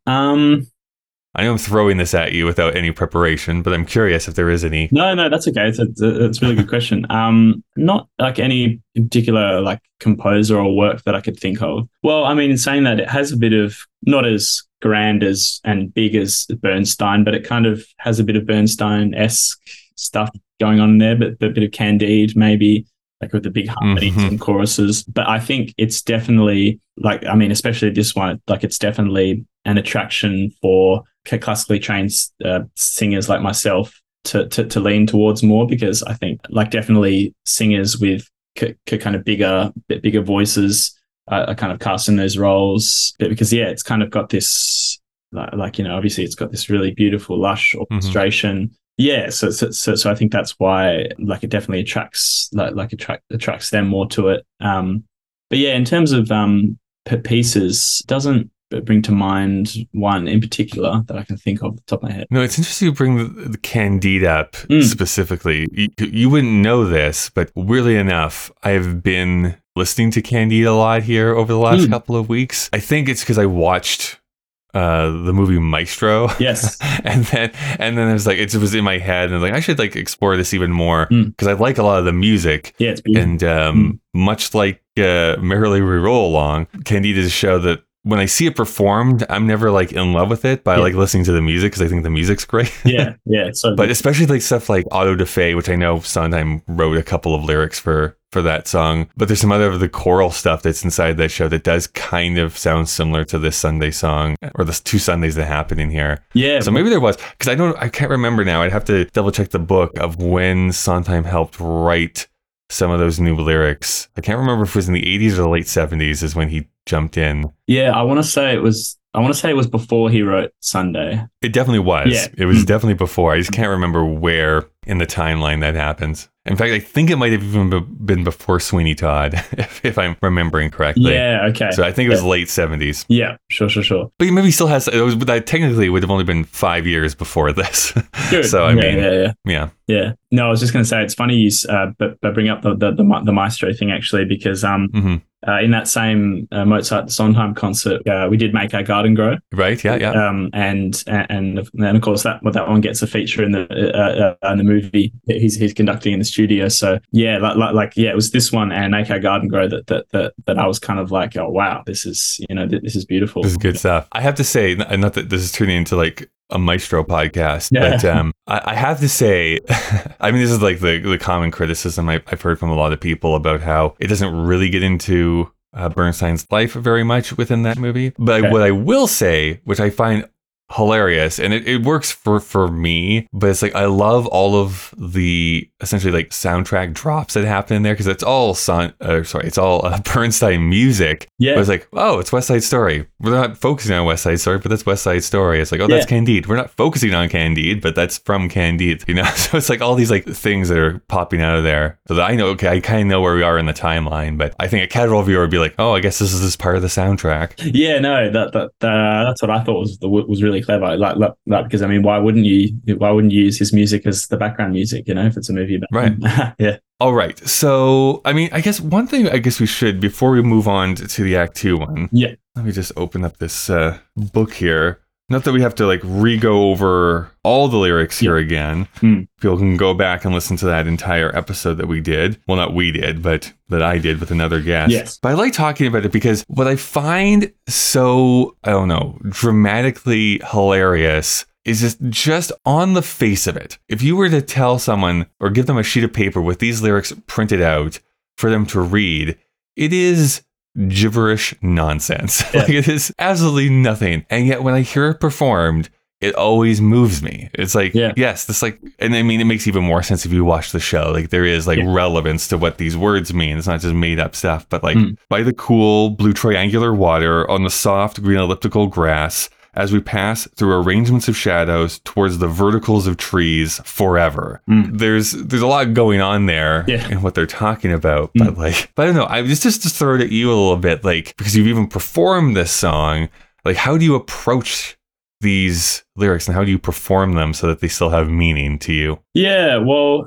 um, 0.07 0.65
I 1.35 1.43
know 1.43 1.51
I'm 1.51 1.57
throwing 1.57 1.97
this 1.97 2.13
at 2.15 2.31
you 2.33 2.45
without 2.45 2.75
any 2.75 2.91
preparation, 2.91 3.61
but 3.61 3.73
I'm 3.73 3.85
curious 3.85 4.27
if 4.27 4.33
there 4.35 4.49
is 4.49 4.63
any. 4.65 4.89
no, 4.91 5.13
no, 5.13 5.29
that's 5.29 5.47
okay. 5.47 5.67
It's 5.67 5.77
a, 5.77 5.85
it's 6.25 6.41
a, 6.41 6.45
really 6.45 6.55
good 6.55 6.69
question. 6.69 7.05
Um, 7.11 7.63
not 7.75 8.07
like 8.17 8.39
any 8.39 8.81
particular 8.95 9.61
like 9.61 9.79
composer 9.99 10.57
or 10.57 10.75
work 10.75 11.03
that 11.03 11.13
I 11.13 11.21
could 11.21 11.39
think 11.39 11.61
of. 11.61 11.87
Well, 12.01 12.25
I 12.25 12.33
mean, 12.33 12.49
in 12.49 12.57
saying 12.57 12.85
that, 12.85 12.99
it 12.99 13.09
has 13.09 13.31
a 13.31 13.37
bit 13.37 13.53
of 13.53 13.77
not 14.03 14.25
as 14.25 14.63
grand 14.81 15.23
as 15.23 15.59
and 15.63 15.93
big 15.93 16.15
as 16.15 16.47
Bernstein, 16.59 17.23
but 17.23 17.35
it 17.35 17.43
kind 17.43 17.65
of 17.67 17.85
has 17.99 18.19
a 18.19 18.23
bit 18.23 18.35
of 18.35 18.47
Bernstein 18.47 19.13
esque 19.13 19.59
stuff 19.95 20.29
going 20.59 20.79
on 20.79 20.97
there, 20.97 21.15
but, 21.15 21.37
but 21.39 21.49
a 21.49 21.53
bit 21.53 21.63
of 21.63 21.71
Candide 21.71 22.35
maybe. 22.35 22.85
Like 23.19 23.33
with 23.33 23.41
the 23.41 23.49
big 23.49 23.67
harmonies 23.67 24.13
Mhm. 24.13 24.27
and 24.27 24.39
choruses, 24.39 25.01
but 25.01 25.27
I 25.27 25.39
think 25.39 25.73
it's 25.79 26.03
definitely 26.03 26.79
like 26.97 27.25
I 27.25 27.33
mean, 27.33 27.49
especially 27.49 27.89
this 27.89 28.13
one, 28.13 28.39
like 28.47 28.63
it's 28.63 28.77
definitely 28.77 29.43
an 29.65 29.79
attraction 29.79 30.51
for 30.61 31.01
classically 31.35 31.79
trained 31.79 32.11
uh, 32.43 32.61
singers 32.75 33.27
like 33.27 33.41
myself 33.41 33.99
to, 34.25 34.47
to 34.49 34.65
to 34.65 34.79
lean 34.79 35.07
towards 35.07 35.43
more 35.43 35.65
because 35.67 36.03
I 36.03 36.13
think 36.13 36.41
like 36.49 36.71
definitely 36.71 37.33
singers 37.45 37.97
with 37.97 38.27
c- 38.57 38.75
c- 38.87 38.97
kind 38.97 39.15
of 39.15 39.23
bigger 39.23 39.71
bit 39.87 40.01
bigger 40.01 40.21
voices 40.21 40.97
uh, 41.31 41.45
are 41.49 41.55
kind 41.55 41.71
of 41.71 41.79
cast 41.79 42.09
in 42.09 42.15
those 42.15 42.37
roles. 42.37 43.13
But 43.19 43.29
because 43.29 43.51
yeah 43.51 43.65
it's 43.65 43.83
kind 43.83 44.03
of 44.03 44.09
got 44.09 44.29
this 44.29 44.99
like, 45.31 45.53
like 45.53 45.77
you 45.77 45.83
know 45.83 45.95
obviously 45.95 46.23
it's 46.23 46.35
got 46.35 46.51
this 46.51 46.69
really 46.69 46.91
beautiful 46.91 47.39
lush 47.39 47.75
orchestration. 47.75 48.71
Yeah 48.97 49.29
so, 49.29 49.51
so 49.51 49.71
so 49.71 49.95
so 49.95 50.11
I 50.11 50.15
think 50.15 50.31
that's 50.31 50.55
why 50.59 51.07
like 51.19 51.43
it 51.43 51.49
definitely 51.49 51.81
attracts 51.81 52.49
like 52.53 52.73
like 52.75 52.93
attract 52.93 53.23
attracts 53.31 53.69
them 53.69 53.87
more 53.87 54.07
to 54.09 54.29
it. 54.29 54.45
Um 54.59 55.03
but 55.49 55.59
yeah 55.59 55.75
in 55.75 55.85
terms 55.85 56.11
of 56.11 56.31
um 56.31 56.77
pieces 57.23 58.03
doesn't 58.07 58.51
bring 58.83 59.01
to 59.03 59.11
mind 59.11 59.73
one 59.93 60.27
in 60.27 60.41
particular 60.41 61.03
that 61.07 61.17
I 61.17 61.23
can 61.23 61.37
think 61.37 61.61
of 61.63 61.75
the 61.77 61.81
top 61.83 62.03
of 62.03 62.09
my 62.09 62.15
head 62.15 62.27
No, 62.29 62.41
it's 62.41 62.57
interesting 62.57 62.87
you 62.87 62.93
bring 62.93 63.17
the, 63.17 63.49
the 63.49 63.57
Candide 63.57 64.23
up 64.23 64.53
Mm. 64.69 64.83
specifically. 64.83 65.67
You, 65.71 65.87
you 65.99 66.29
wouldn't 66.29 66.51
know 66.53 66.85
this, 66.85 67.29
but 67.29 67.51
weirdly 67.55 67.95
enough, 67.95 68.51
I've 68.63 69.01
been 69.01 69.55
listening 69.75 70.11
to 70.11 70.21
Candide 70.21 70.65
a 70.65 70.73
lot 70.73 71.03
here 71.03 71.33
over 71.35 71.51
the 71.53 71.59
last 71.59 71.85
Mm. 71.87 71.89
couple 71.91 72.15
of 72.15 72.27
weeks. 72.29 72.69
I 72.73 72.79
think 72.79 73.07
it's 73.09 73.21
because 73.21 73.37
I 73.37 73.45
watched 73.45 74.19
uh, 74.73 75.05
the 75.23 75.33
movie 75.33 75.57
Maestro. 75.59 76.29
Yes. 76.39 76.77
and 77.03 77.23
then 77.25 77.51
and 77.79 77.97
then 77.97 78.09
it 78.09 78.13
was 78.13 78.27
like 78.27 78.37
it 78.37 78.53
was 78.55 78.75
in 78.75 78.83
my 78.83 78.97
head 78.99 79.31
and 79.31 79.41
like 79.41 79.53
I 79.53 79.59
should 79.59 79.79
like 79.79 79.95
explore 79.95 80.35
this 80.37 80.53
even 80.53 80.71
more 80.71 81.07
Mm. 81.07 81.27
because 81.27 81.47
I 81.47 81.53
like 81.53 81.77
a 81.77 81.83
lot 81.83 81.99
of 81.99 82.05
the 82.05 82.13
music 82.13 82.75
yeah 82.77 82.91
it's 82.91 83.01
and 83.15 83.43
um, 83.43 84.01
much 84.13 84.53
like 84.53 84.83
uh, 84.97 85.37
Merrily 85.39 85.81
We 85.81 85.95
Roll 85.95 86.29
Along, 86.29 86.67
Candide 86.85 87.17
is 87.17 87.27
a 87.27 87.29
show 87.29 87.57
that 87.59 87.83
when 88.07 88.19
I 88.19 88.25
see 88.25 88.45
it 88.45 88.55
performed, 88.55 89.25
I'm 89.29 89.45
never 89.45 89.69
like 89.69 89.91
in 89.91 90.13
love 90.13 90.29
with 90.29 90.45
it, 90.45 90.63
but 90.63 90.77
I 90.77 90.81
like 90.81 90.93
listening 90.93 91.25
to 91.25 91.33
the 91.33 91.41
music 91.41 91.73
because 91.73 91.81
I 91.81 91.89
think 91.89 92.03
the 92.03 92.09
music's 92.09 92.45
great. 92.45 92.73
yeah 92.85 93.15
yeah 93.25 93.49
so 93.51 93.75
but 93.77 93.89
especially 93.89 94.25
like 94.25 94.41
stuff 94.41 94.69
like 94.69 94.85
Auto 94.91 95.15
da 95.15 95.25
Fe, 95.25 95.55
which 95.55 95.69
I 95.69 95.75
know 95.75 95.99
Sondheim 95.99 96.61
wrote 96.67 96.97
a 96.97 97.03
couple 97.03 97.35
of 97.35 97.43
lyrics 97.43 97.79
for 97.79 98.17
for 98.31 98.41
that 98.41 98.67
song. 98.67 99.09
But 99.17 99.27
there's 99.27 99.41
some 99.41 99.51
other 99.51 99.67
of 99.67 99.79
the 99.79 99.89
choral 99.89 100.31
stuff 100.31 100.61
that's 100.63 100.83
inside 100.83 101.17
that 101.17 101.31
show 101.31 101.47
that 101.47 101.63
does 101.63 101.87
kind 101.87 102.37
of 102.37 102.57
sound 102.57 102.89
similar 102.89 103.23
to 103.25 103.39
this 103.39 103.55
Sunday 103.57 103.91
song 103.91 104.35
or 104.55 104.63
the 104.65 104.79
two 104.83 104.99
Sundays 104.99 105.35
that 105.35 105.45
happen 105.45 105.79
in 105.79 105.89
here. 105.89 106.23
yeah 106.33 106.59
So 106.59 106.71
maybe 106.71 106.89
there 106.89 106.99
was 106.99 107.17
because 107.17 107.51
I 107.51 107.55
don't 107.55 107.77
I 107.77 107.89
can't 107.89 108.11
remember 108.11 108.45
now. 108.45 108.61
I'd 108.61 108.71
have 108.71 108.85
to 108.85 109.05
double 109.05 109.31
check 109.31 109.49
the 109.49 109.59
book 109.59 109.97
of 109.99 110.21
when 110.21 110.71
Sondheim 110.71 111.25
helped 111.25 111.59
write 111.59 112.27
some 112.69 112.91
of 112.91 112.99
those 112.99 113.19
new 113.19 113.35
lyrics. 113.35 114.09
I 114.17 114.21
can't 114.21 114.39
remember 114.39 114.63
if 114.63 114.69
it 114.69 114.75
was 114.75 114.87
in 114.87 114.93
the 114.93 115.01
80s 115.01 115.33
or 115.33 115.43
the 115.43 115.49
late 115.49 115.65
70s 115.65 116.23
is 116.23 116.35
when 116.35 116.49
he 116.49 116.67
jumped 116.85 117.17
in. 117.17 117.51
Yeah, 117.67 117.91
I 117.91 118.03
want 118.03 118.19
to 118.19 118.23
say 118.23 118.53
it 118.53 118.61
was. 118.61 118.97
I 119.13 119.19
want 119.19 119.33
to 119.33 119.39
say 119.39 119.49
it 119.49 119.55
was 119.55 119.67
before 119.67 120.11
he 120.11 120.21
wrote 120.21 120.51
Sunday. 120.59 121.25
It 121.41 121.51
definitely 121.51 121.79
was. 121.79 122.13
Yeah. 122.13 122.27
It 122.37 122.45
was 122.45 122.63
mm. 122.63 122.65
definitely 122.67 122.95
before. 122.95 123.33
I 123.33 123.39
just 123.39 123.51
can't 123.51 123.69
remember 123.69 124.05
where 124.05 124.69
in 124.87 124.97
the 124.97 125.05
timeline 125.05 125.59
that 125.61 125.75
happens. 125.75 126.29
In 126.45 126.55
fact, 126.55 126.71
I 126.71 126.79
think 126.79 127.09
it 127.09 127.17
might 127.17 127.33
have 127.33 127.43
even 127.43 127.69
be- 127.69 127.79
been 127.81 128.23
before 128.23 128.59
Sweeney 128.61 128.95
Todd, 128.95 129.33
if, 129.51 129.83
if 129.83 129.97
I'm 129.97 130.15
remembering 130.21 130.71
correctly. 130.71 131.13
Yeah. 131.13 131.47
Okay. 131.49 131.71
So 131.71 131.83
I 131.83 131.91
think 131.91 132.07
it 132.07 132.11
was 132.11 132.23
late 132.23 132.47
70s. 132.47 133.05
yeah. 133.09 133.35
Sure. 133.49 133.67
Sure. 133.67 133.83
Sure. 133.83 134.11
But 134.17 134.29
maybe 134.31 134.49
still 134.51 134.67
has, 134.67 134.87
it 134.87 135.01
was, 135.01 135.17
that 135.17 135.45
technically 135.45 135.89
would 135.89 136.03
have 136.03 136.09
only 136.09 136.23
been 136.23 136.45
five 136.45 136.87
years 136.87 137.13
before 137.15 137.51
this. 137.51 137.91
Good. 138.29 138.45
so, 138.45 138.63
I 138.63 138.69
yeah, 138.69 138.75
mean, 138.75 138.97
Yeah. 138.97 139.11
Yeah. 139.11 139.33
yeah. 139.45 139.69
Yeah. 139.87 140.11
No, 140.31 140.47
I 140.47 140.49
was 140.49 140.59
just 140.59 140.73
going 140.73 140.83
to 140.83 140.89
say 140.89 141.03
it's 141.03 141.13
funny 141.13 141.35
you 141.35 141.49
uh, 141.69 141.87
but, 141.97 142.19
but 142.21 142.33
bring 142.33 142.49
up 142.49 142.61
the, 142.61 142.75
the 142.75 142.91
the 142.91 143.21
the 143.25 143.31
maestro 143.31 143.71
thing 143.73 143.91
actually 143.91 144.25
because 144.25 144.63
um 144.65 144.89
hmm 144.91 145.15
uh, 145.47 145.59
in 145.59 145.71
that 145.71 145.87
same 145.87 146.47
uh, 146.51 146.65
Mozart 146.65 147.11
Sondheim 147.11 147.53
concert 147.53 148.07
uh, 148.07 148.27
we 148.29 148.37
did 148.37 148.53
make 148.53 148.73
our 148.73 148.83
garden 148.83 149.13
grow 149.13 149.35
Right? 149.51 149.83
Yeah, 149.83 149.95
yeah. 149.97 150.11
um 150.11 150.49
and 150.53 151.03
and 151.07 151.59
and 151.59 151.97
of 151.97 152.01
course 152.01 152.23
that 152.23 152.39
that 152.53 152.67
one 152.67 152.81
gets 152.81 153.01
a 153.01 153.07
feature 153.07 153.43
in 153.43 153.51
the 153.51 153.67
uh, 153.93 154.35
uh, 154.47 154.51
in 154.51 154.57
the 154.57 154.63
movie 154.63 155.13
that 155.25 155.37
he's 155.37 155.55
he's 155.55 155.73
conducting 155.73 156.13
in 156.13 156.19
the 156.19 156.25
studio 156.25 156.67
so 156.67 156.99
yeah 157.11 157.37
like, 157.37 157.57
like 157.57 157.73
like 157.73 157.93
yeah 157.95 158.09
it 158.09 158.15
was 158.15 158.31
this 158.31 158.51
one 158.51 158.71
and 158.71 158.91
make 158.91 159.09
our 159.09 159.19
garden 159.19 159.47
grow 159.47 159.67
that 159.67 159.87
that 159.87 160.09
that, 160.11 160.33
that 160.45 160.57
I 160.57 160.65
was 160.65 160.79
kind 160.79 160.99
of 160.99 161.11
like 161.11 161.35
oh 161.37 161.49
wow 161.49 161.83
this 161.85 162.05
is 162.05 162.39
you 162.49 162.55
know 162.55 162.67
th- 162.67 162.81
this 162.81 162.95
is 162.95 163.05
beautiful 163.05 163.43
This 163.43 163.51
is 163.51 163.57
good 163.57 163.77
stuff. 163.77 164.07
I 164.11 164.21
have 164.21 164.35
to 164.35 164.43
say, 164.43 164.75
not 164.75 165.13
that 165.13 165.29
this 165.29 165.41
is 165.41 165.51
turning 165.51 165.77
into 165.77 165.95
like 165.95 166.29
a 166.49 166.57
maestro 166.59 167.03
podcast, 167.03 167.69
Yeah. 167.71 167.91
but 167.91 168.05
um, 168.05 168.33
I, 168.47 168.61
I 168.65 168.75
have 168.75 168.99
to 169.01 169.09
say, 169.09 169.59
I 170.19 170.31
mean, 170.31 170.41
this 170.41 170.51
is 170.51 170.61
like 170.61 170.79
the 170.79 170.99
the 170.99 171.17
common 171.17 171.51
criticism 171.51 172.07
I, 172.09 172.21
I've 172.27 172.41
heard 172.41 172.59
from 172.59 172.69
a 172.69 172.75
lot 172.75 172.93
of 172.93 172.99
people 172.99 173.35
about 173.35 173.61
how 173.61 173.95
it 173.99 174.07
doesn't 174.07 174.33
really 174.45 174.69
get 174.69 174.83
into 174.83 175.51
uh, 175.73 175.89
Bernstein's 175.89 176.47
life 176.49 176.73
very 176.73 177.03
much 177.03 177.37
within 177.37 177.63
that 177.63 177.77
movie. 177.77 178.13
But 178.17 178.41
Okay. 178.45 178.51
what 178.51 178.61
I 178.61 178.71
will 178.71 179.07
say, 179.07 179.59
which 179.65 179.79
I 179.79 179.89
find 179.89 180.27
hilarious 180.73 181.39
and 181.39 181.53
it, 181.53 181.67
it 181.67 181.83
works 181.83 182.11
for 182.11 182.39
for 182.39 182.67
me 182.67 183.27
but 183.33 183.49
it's 183.49 183.61
like 183.61 183.75
i 183.75 183.85
love 183.85 184.25
all 184.27 184.55
of 184.55 184.93
the 184.97 185.69
essentially 185.81 186.11
like 186.11 186.29
soundtrack 186.29 186.93
drops 186.93 187.33
that 187.35 187.45
happen 187.45 187.77
in 187.77 187.83
there 187.83 187.93
because 187.93 188.07
it's 188.07 188.23
all 188.23 188.53
son 188.53 188.93
uh, 189.01 189.23
sorry 189.23 189.47
it's 189.47 189.57
all 189.57 189.85
uh, 189.85 189.99
bernstein 190.13 190.69
music 190.69 191.29
yeah 191.39 191.55
but 191.57 191.61
it's 191.61 191.69
like, 191.69 191.87
oh, 191.93 192.19
it's 192.19 192.31
West 192.31 192.47
Side 192.49 192.63
Story. 192.63 193.07
We're 193.19 193.31
not 193.31 193.57
focusing 193.57 193.95
on 193.95 194.05
West 194.05 194.21
Side 194.21 194.39
Story, 194.39 194.59
but 194.59 194.69
that's 194.69 194.85
West 194.85 195.01
Side 195.01 195.23
Story. 195.23 195.59
It's 195.59 195.71
like, 195.71 195.81
oh, 195.81 195.87
that's 195.87 196.05
Yeah. 196.05 196.09
Candide. 196.17 196.45
We're 196.45 196.55
not 196.55 196.69
focusing 196.69 197.15
on 197.15 197.29
Candide, 197.29 197.81
but 197.81 197.95
that's 197.95 198.19
from 198.19 198.47
Candide. 198.47 199.03
You 199.07 199.15
know, 199.15 199.23
so 199.35 199.57
it's 199.57 199.69
like 199.69 199.81
all 199.81 199.95
these 199.95 200.11
like 200.11 200.25
things 200.25 200.69
that 200.69 200.77
are 200.77 200.99
popping 201.07 201.41
out 201.41 201.57
of 201.57 201.63
there. 201.63 201.99
So 202.07 202.13
that 202.13 202.29
I 202.29 202.35
know, 202.35 202.47
okay, 202.49 202.67
I 202.67 202.79
kind 202.79 203.01
of 203.01 203.07
know 203.07 203.21
where 203.21 203.33
we 203.35 203.41
are 203.41 203.57
in 203.57 203.65
the 203.65 203.73
timeline, 203.73 204.37
but 204.37 204.53
I 204.59 204.67
think 204.67 204.83
a 204.83 204.87
casual 204.87 205.23
viewer 205.23 205.41
would 205.41 205.49
be 205.49 205.57
like, 205.57 205.73
oh, 205.79 205.95
I 205.95 205.99
guess 205.99 206.19
this 206.19 206.31
is 206.31 206.41
this 206.41 206.55
part 206.55 206.75
of 206.75 206.83
the 206.83 206.89
soundtrack. 206.89 207.53
Yeah, 207.73 207.97
no, 207.99 208.29
that 208.29 208.53
that 208.53 208.87
uh, 208.87 209.23
that's 209.23 209.41
what 209.41 209.49
I 209.49 209.63
thought 209.63 209.79
was 209.79 209.97
the 209.97 210.07
was 210.09 210.43
really 210.43 210.56
really 210.57 210.65
clever. 210.65 210.97
Like, 210.97 211.17
like, 211.17 211.33
like, 211.45 211.65
because 211.65 211.81
I 211.81 211.87
mean, 211.87 212.03
why 212.03 212.17
wouldn't 212.17 212.45
you? 212.45 212.69
Why 212.97 213.11
wouldn't 213.11 213.33
you 213.33 213.43
use 213.43 213.57
his 213.57 213.73
music 213.73 214.05
as 214.05 214.27
the 214.27 214.37
background 214.37 214.73
music? 214.73 215.07
You 215.07 215.13
know, 215.13 215.25
if 215.25 215.37
it's 215.37 215.49
a 215.49 215.53
movie 215.53 215.75
about 215.75 215.89
Right. 215.91 216.55
yeah. 216.59 216.77
All 216.99 217.13
right. 217.13 217.37
So, 217.47 218.21
I 218.25 218.33
mean, 218.33 218.49
I 218.51 218.61
guess 218.61 218.79
one 218.79 219.07
thing 219.07 219.29
I 219.29 219.37
guess 219.37 219.59
we 219.59 219.67
should 219.67 219.99
before 219.99 220.31
we 220.31 220.41
move 220.41 220.67
on 220.67 220.95
to, 220.95 221.23
the 221.23 221.37
Act 221.37 221.55
Two 221.55 221.77
one. 221.77 222.09
Yeah. 222.11 222.35
Let 222.55 222.65
me 222.65 222.71
just 222.71 222.91
open 222.97 223.23
up 223.23 223.37
this 223.37 223.69
uh, 223.69 223.99
book 224.15 224.53
here. 224.53 224.99
Not 225.29 225.43
that 225.43 225.51
we 225.51 225.61
have 225.61 225.75
to 225.75 225.85
like 225.85 225.99
re-go 226.03 226.71
over 226.71 227.29
all 227.43 227.67
the 227.67 227.77
lyrics 227.77 228.17
here 228.17 228.37
again. 228.37 228.87
Hmm. 228.99 229.23
People 229.41 229.57
can 229.57 229.75
go 229.75 229.93
back 229.93 230.23
and 230.23 230.33
listen 230.33 230.55
to 230.57 230.65
that 230.67 230.87
entire 230.87 231.35
episode 231.35 231.75
that 231.75 231.87
we 231.87 231.99
did. 231.99 232.41
Well, 232.47 232.55
not 232.55 232.73
we 232.73 232.93
did, 232.93 233.21
but 233.21 233.51
that 233.67 233.81
I 233.81 233.97
did 233.97 234.21
with 234.21 234.31
another 234.31 234.61
guest. 234.61 234.91
Yes. 234.91 235.19
But 235.19 235.29
I 235.29 235.33
like 235.33 235.51
talking 235.51 235.85
about 235.85 236.05
it 236.05 236.13
because 236.13 236.45
what 236.47 236.67
I 236.67 236.77
find 236.77 237.51
so 237.67 238.55
I 238.63 238.69
don't 238.69 238.87
know 238.87 239.19
dramatically 239.29 240.41
hilarious 240.49 241.45
is 241.65 241.81
just 241.81 242.01
just 242.03 242.53
on 242.65 242.93
the 242.93 243.01
face 243.01 243.47
of 243.47 243.57
it. 243.57 243.77
If 243.89 244.01
you 244.01 244.15
were 244.15 244.29
to 244.29 244.41
tell 244.41 244.79
someone 244.79 245.25
or 245.41 245.49
give 245.49 245.65
them 245.65 245.77
a 245.77 245.83
sheet 245.83 246.05
of 246.05 246.13
paper 246.13 246.41
with 246.41 246.59
these 246.59 246.81
lyrics 246.81 247.13
printed 247.27 247.61
out 247.61 247.99
for 248.37 248.49
them 248.49 248.65
to 248.67 248.79
read, 248.79 249.37
it 249.75 249.91
is 249.91 250.41
gibberish 250.87 251.53
nonsense. 251.61 252.43
Yeah. 252.53 252.61
like 252.61 252.69
it 252.69 252.87
is 252.87 253.13
absolutely 253.19 253.69
nothing. 253.69 254.25
And 254.29 254.47
yet 254.47 254.63
when 254.63 254.73
I 254.73 254.81
hear 254.81 255.09
it 255.09 255.19
performed, 255.19 255.89
it 256.19 256.33
always 256.35 256.81
moves 256.81 257.21
me. 257.21 257.49
It's 257.53 257.75
like, 257.75 257.93
Yeah. 257.93 258.13
yes, 258.17 258.45
this 258.45 258.61
like, 258.63 258.79
and 258.97 259.15
I 259.15 259.21
mean, 259.21 259.39
it 259.39 259.45
makes 259.45 259.67
even 259.67 259.83
more 259.83 260.01
sense 260.01 260.25
if 260.25 260.31
you 260.33 260.43
watch 260.43 260.71
the 260.71 260.79
show. 260.79 261.11
Like 261.11 261.29
there 261.29 261.45
is 261.45 261.67
like 261.67 261.77
Yeah. 261.77 261.85
relevance 261.93 262.47
to 262.47 262.57
what 262.57 262.77
these 262.79 262.97
words 262.97 263.33
mean. 263.33 263.57
It's 263.57 263.67
not 263.67 263.81
just 263.81 263.93
made 263.93 264.19
up 264.19 264.35
stuff, 264.35 264.67
but 264.69 264.83
like 264.83 264.97
Mm. 264.97 265.17
by 265.29 265.43
the 265.43 265.53
cool 265.53 266.09
blue 266.11 266.33
triangular 266.33 266.93
water 266.93 267.47
on 267.51 267.63
the 267.63 267.69
soft 267.69 268.21
green 268.23 268.39
elliptical 268.39 268.87
grass 268.87 269.49
as 269.77 269.93
we 269.93 269.99
pass 270.01 270.47
through 270.55 270.73
arrangements 270.81 271.27
of 271.27 271.37
shadows 271.37 271.99
towards 272.03 272.39
the 272.39 272.47
verticals 272.47 273.07
of 273.07 273.15
trees 273.17 273.79
forever. 273.85 274.61
Mm. 274.69 274.97
There's 274.97 275.31
there's 275.31 275.61
a 275.61 275.67
lot 275.67 275.93
going 275.93 276.19
on 276.19 276.47
there 276.47 276.83
Yeah. 276.87 277.03
Mm. 277.07 277.11
in 277.11 277.21
what 277.21 277.35
they're 277.35 277.45
talking 277.45 277.93
about, 277.93 278.31
but 278.35 278.57
like, 278.57 278.91
but 278.95 279.03
I 279.03 279.05
don't 279.05 279.15
know. 279.15 279.27
I 279.29 279.43
just 279.43 279.63
just 279.63 279.83
to 279.83 279.89
throw 279.89 280.15
it 280.15 280.21
at 280.21 280.31
you 280.31 280.49
a 280.49 280.55
little 280.55 280.77
bit, 280.77 281.03
like 281.05 281.35
because 281.37 281.55
you've 281.55 281.67
even 281.67 281.87
performed 281.87 282.57
this 282.57 282.71
song. 282.71 283.29
Like, 283.63 283.75
how 283.77 283.97
do 283.97 284.03
you 284.05 284.15
approach 284.15 284.97
these 285.41 286.03
lyrics 286.15 286.47
and 286.47 286.55
how 286.55 286.63
do 286.63 286.71
you 286.71 286.79
perform 286.79 287.33
them 287.33 287.53
so 287.53 287.67
that 287.67 287.79
they 287.79 287.87
still 287.87 288.09
have 288.09 288.29
meaning 288.29 288.79
to 288.79 288.93
you? 288.93 289.19
Yeah, 289.33 289.77
well, 289.77 290.25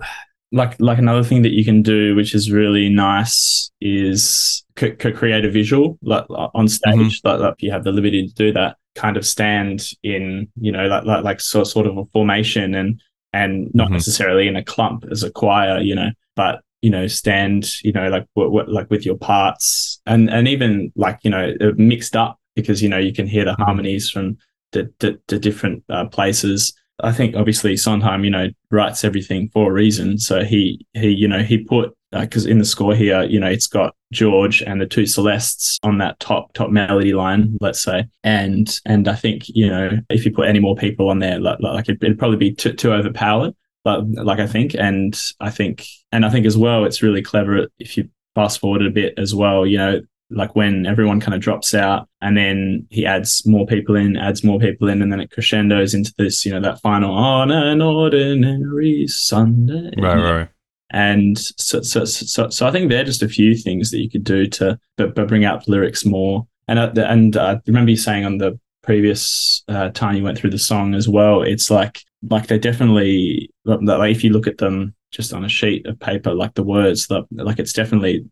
like 0.52 0.80
like 0.80 0.98
another 0.98 1.24
thing 1.24 1.42
that 1.42 1.52
you 1.52 1.64
can 1.64 1.82
do, 1.82 2.14
which 2.14 2.34
is 2.34 2.50
really 2.52 2.88
nice, 2.88 3.70
is 3.80 4.64
c- 4.78 4.94
c- 5.00 5.12
create 5.12 5.44
a 5.44 5.50
visual 5.50 5.98
like 6.02 6.26
on 6.28 6.68
stage. 6.68 7.20
Like, 7.24 7.40
like 7.40 7.54
you 7.58 7.70
have 7.72 7.84
the 7.84 7.92
liberty 7.92 8.26
to 8.28 8.34
do 8.34 8.52
that. 8.52 8.76
Kind 8.96 9.16
of 9.16 9.26
stand 9.26 9.90
in, 10.03 10.48
you 10.61 10.72
know, 10.72 10.87
like 10.87 11.05
like 11.05 11.24
like 11.24 11.40
sort 11.40 11.66
sort 11.68 11.87
of 11.87 11.96
a 11.96 12.05
formation 12.07 12.74
and 12.74 13.00
and 13.33 13.70
not 13.74 13.88
Mhm. 13.88 13.92
necessarily 13.92 14.48
in 14.48 14.57
a 14.57 14.64
clump 14.64 15.05
as 15.11 15.22
a 15.22 15.31
choir, 15.31 15.81
you 15.81 15.94
know, 15.94 16.11
but 16.35 16.61
you 16.83 16.90
know, 16.90 17.07
stand, 17.07 17.81
you 17.85 17.92
know, 17.92 18.09
like 18.09 18.26
w- 18.35 18.50
w- 18.57 18.74
like 18.74 18.90
with 18.90 19.07
your 19.07 19.16
parts 19.16 20.00
and 20.07 20.29
and 20.31 20.48
even 20.48 20.90
like 20.96 21.18
you 21.22 21.31
know 21.31 21.55
uh, 21.61 21.72
mixed 21.76 22.16
up 22.16 22.38
because 22.57 22.83
you 22.83 22.88
know 22.88 22.98
you 22.98 23.12
can 23.12 23.26
hear 23.29 23.44
the 23.44 23.53
Mhm. 23.53 23.64
harmonies 23.64 24.11
from 24.11 24.37
the 24.72 24.90
the, 24.98 25.18
the 25.29 25.38
different 25.38 25.85
uh, 25.88 26.07
places. 26.07 26.72
I 27.03 27.12
think 27.12 27.37
obviously 27.37 27.76
Sondheim, 27.76 28.24
you 28.24 28.31
know, 28.31 28.48
writes 28.70 29.05
everything 29.05 29.50
for 29.53 29.70
a 29.70 29.72
reason. 29.72 30.18
So 30.18 30.42
he 30.44 30.85
he 30.94 31.09
you 31.11 31.29
know 31.29 31.42
he 31.42 31.59
put 31.59 31.94
Uh, 32.12 32.23
because 32.23 32.44
in 32.44 32.59
the 32.59 32.64
score 32.64 32.94
here, 32.94 33.23
you 33.23 33.38
know, 33.38 33.46
it's 33.46 33.68
got 33.68 33.94
George 34.12 34.62
and 34.62 34.81
the 34.81 34.87
two 34.87 35.07
Celestes 35.07 35.79
on 35.85 35.99
that 35.99 36.18
top 36.18 36.53
top 36.55 36.70
melody 36.70 37.12
line, 37.12 37.57
let's 37.61 37.81
say, 37.81 38.07
and 38.25 38.81
and 38.85 39.07
I 39.07 39.14
think 39.14 39.44
you 39.49 39.68
know 39.68 39.90
if 40.09 40.25
you 40.25 40.33
put 40.33 40.49
any 40.49 40.59
more 40.59 40.75
people 40.75 41.09
on 41.09 41.20
there, 41.20 41.38
like, 41.38 41.61
like 41.61 41.88
it'd, 41.88 42.03
it'd 42.03 42.18
probably 42.18 42.37
be 42.37 42.53
too, 42.53 42.73
too 42.73 42.92
overpowered. 42.92 43.55
But 43.85 44.11
like 44.11 44.40
I 44.40 44.46
think, 44.46 44.75
and 44.75 45.18
I 45.40 45.51
think, 45.51 45.87
and 46.12 46.27
I 46.27 46.31
think 46.31 46.46
as 46.46 46.59
well, 46.59 46.85
it's 46.85 47.03
really 47.03 47.23
clever 47.23 47.68
if 47.79 47.96
you 47.96 48.09
fast 48.35 48.59
forward 48.61 48.85
a 48.85 48.90
bit 48.90 49.14
as 49.16 49.35
well. 49.35 49.64
You 49.64 49.79
know, 49.79 50.01
like 50.31 50.55
when 50.55 50.87
everyone 50.87 51.20
kind 51.20 51.35
of 51.35 51.40
drops 51.40 51.75
out 51.75 52.09
and 52.20 52.37
then 52.37 52.87
he 52.90 53.07
adds 53.07 53.46
more 53.46 53.66
people 53.66 53.96
in, 53.96 54.16
adds 54.16 54.44
more 54.44 54.59
people 54.59 54.88
in, 54.88 55.01
and 55.01 55.12
then 55.12 55.20
it 55.20 55.31
crescendos 55.31 55.94
into 55.94 56.12
this, 56.18 56.44
you 56.44 56.53
know, 56.53 56.61
that 56.61 56.81
final 56.81 57.12
on 57.12 57.51
an 57.51 57.81
ordinary 57.81 59.07
Sunday. 59.07 59.92
Right, 59.96 60.23
right. 60.23 60.49
And 60.92 61.38
so, 61.38 61.83
so, 61.83 62.05
so, 62.05 62.48
so 62.50 62.66
I 62.66 62.70
think 62.72 62.88
they're 62.90 63.05
just 63.05 63.22
a 63.22 63.29
few 63.29 63.55
things 63.57 63.90
that 63.90 63.98
you 64.00 64.11
could 64.11 64.24
do 64.24 64.46
to 64.46 64.79
but, 64.96 65.14
but 65.14 65.29
bring 65.29 65.44
out 65.44 65.64
the 65.64 65.70
lyrics 65.70 66.05
more. 66.05 66.46
And 66.68 66.79
uh, 66.79 66.87
the- 66.87 67.11
and 67.11 67.37
uh, 67.37 67.57
I 67.57 67.61
remember 67.66 67.90
you 67.90 67.96
saying 67.96 68.24
on 68.24 68.38
the 68.38 68.59
previous 68.83 69.62
uh, 69.68 69.90
time 69.90 70.16
you 70.16 70.22
went 70.24 70.38
through 70.38 70.50
the 70.50 70.59
song 70.59 70.94
as 70.94 71.09
well. 71.09 71.42
It's 71.42 71.70
like 71.70 72.00
like 72.29 72.48
they 72.48 72.59
definitely 72.59 73.50
like 73.64 74.11
if 74.11 74.22
you 74.24 74.31
look 74.31 74.46
at 74.46 74.59
them 74.59 74.94
just 75.12 75.33
on 75.33 75.44
a 75.44 75.48
sheet 75.48 75.87
of 75.87 75.98
paper, 75.98 76.33
like 76.35 76.55
the 76.55 76.62
words, 76.62 77.09
like, 77.11 77.24
like 77.33 77.59
it's 77.59 77.72
definitely 77.72 78.24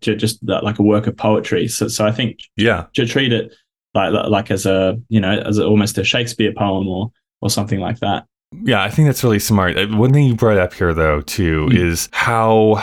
just 0.00 0.38
like 0.42 0.78
a 0.78 0.82
work 0.82 1.06
of 1.06 1.16
poetry. 1.16 1.68
So 1.68 1.88
so 1.88 2.06
I 2.06 2.12
think 2.12 2.40
Yeah. 2.56 2.86
to 2.94 3.06
treat 3.06 3.32
it 3.32 3.54
like 3.94 4.12
like 4.12 4.50
as 4.50 4.66
a 4.66 4.98
you 5.08 5.20
know 5.20 5.38
as 5.38 5.58
a, 5.58 5.66
almost 5.66 5.98
a 5.98 6.04
Shakespeare 6.04 6.52
poem 6.56 6.88
or 6.88 7.10
or 7.40 7.50
something 7.50 7.80
like 7.80 7.98
that. 8.00 8.24
Yeah, 8.64 8.82
I 8.82 8.90
think 8.90 9.06
that's 9.08 9.22
really 9.22 9.38
smart. 9.38 9.76
Uh, 9.76 9.86
One 9.88 10.12
thing 10.12 10.24
you 10.26 10.34
brought 10.34 10.58
up 10.58 10.72
here, 10.74 10.94
though, 10.94 11.20
too, 11.20 11.66
Mm. 11.70 11.76
is 11.76 12.08
how 12.12 12.82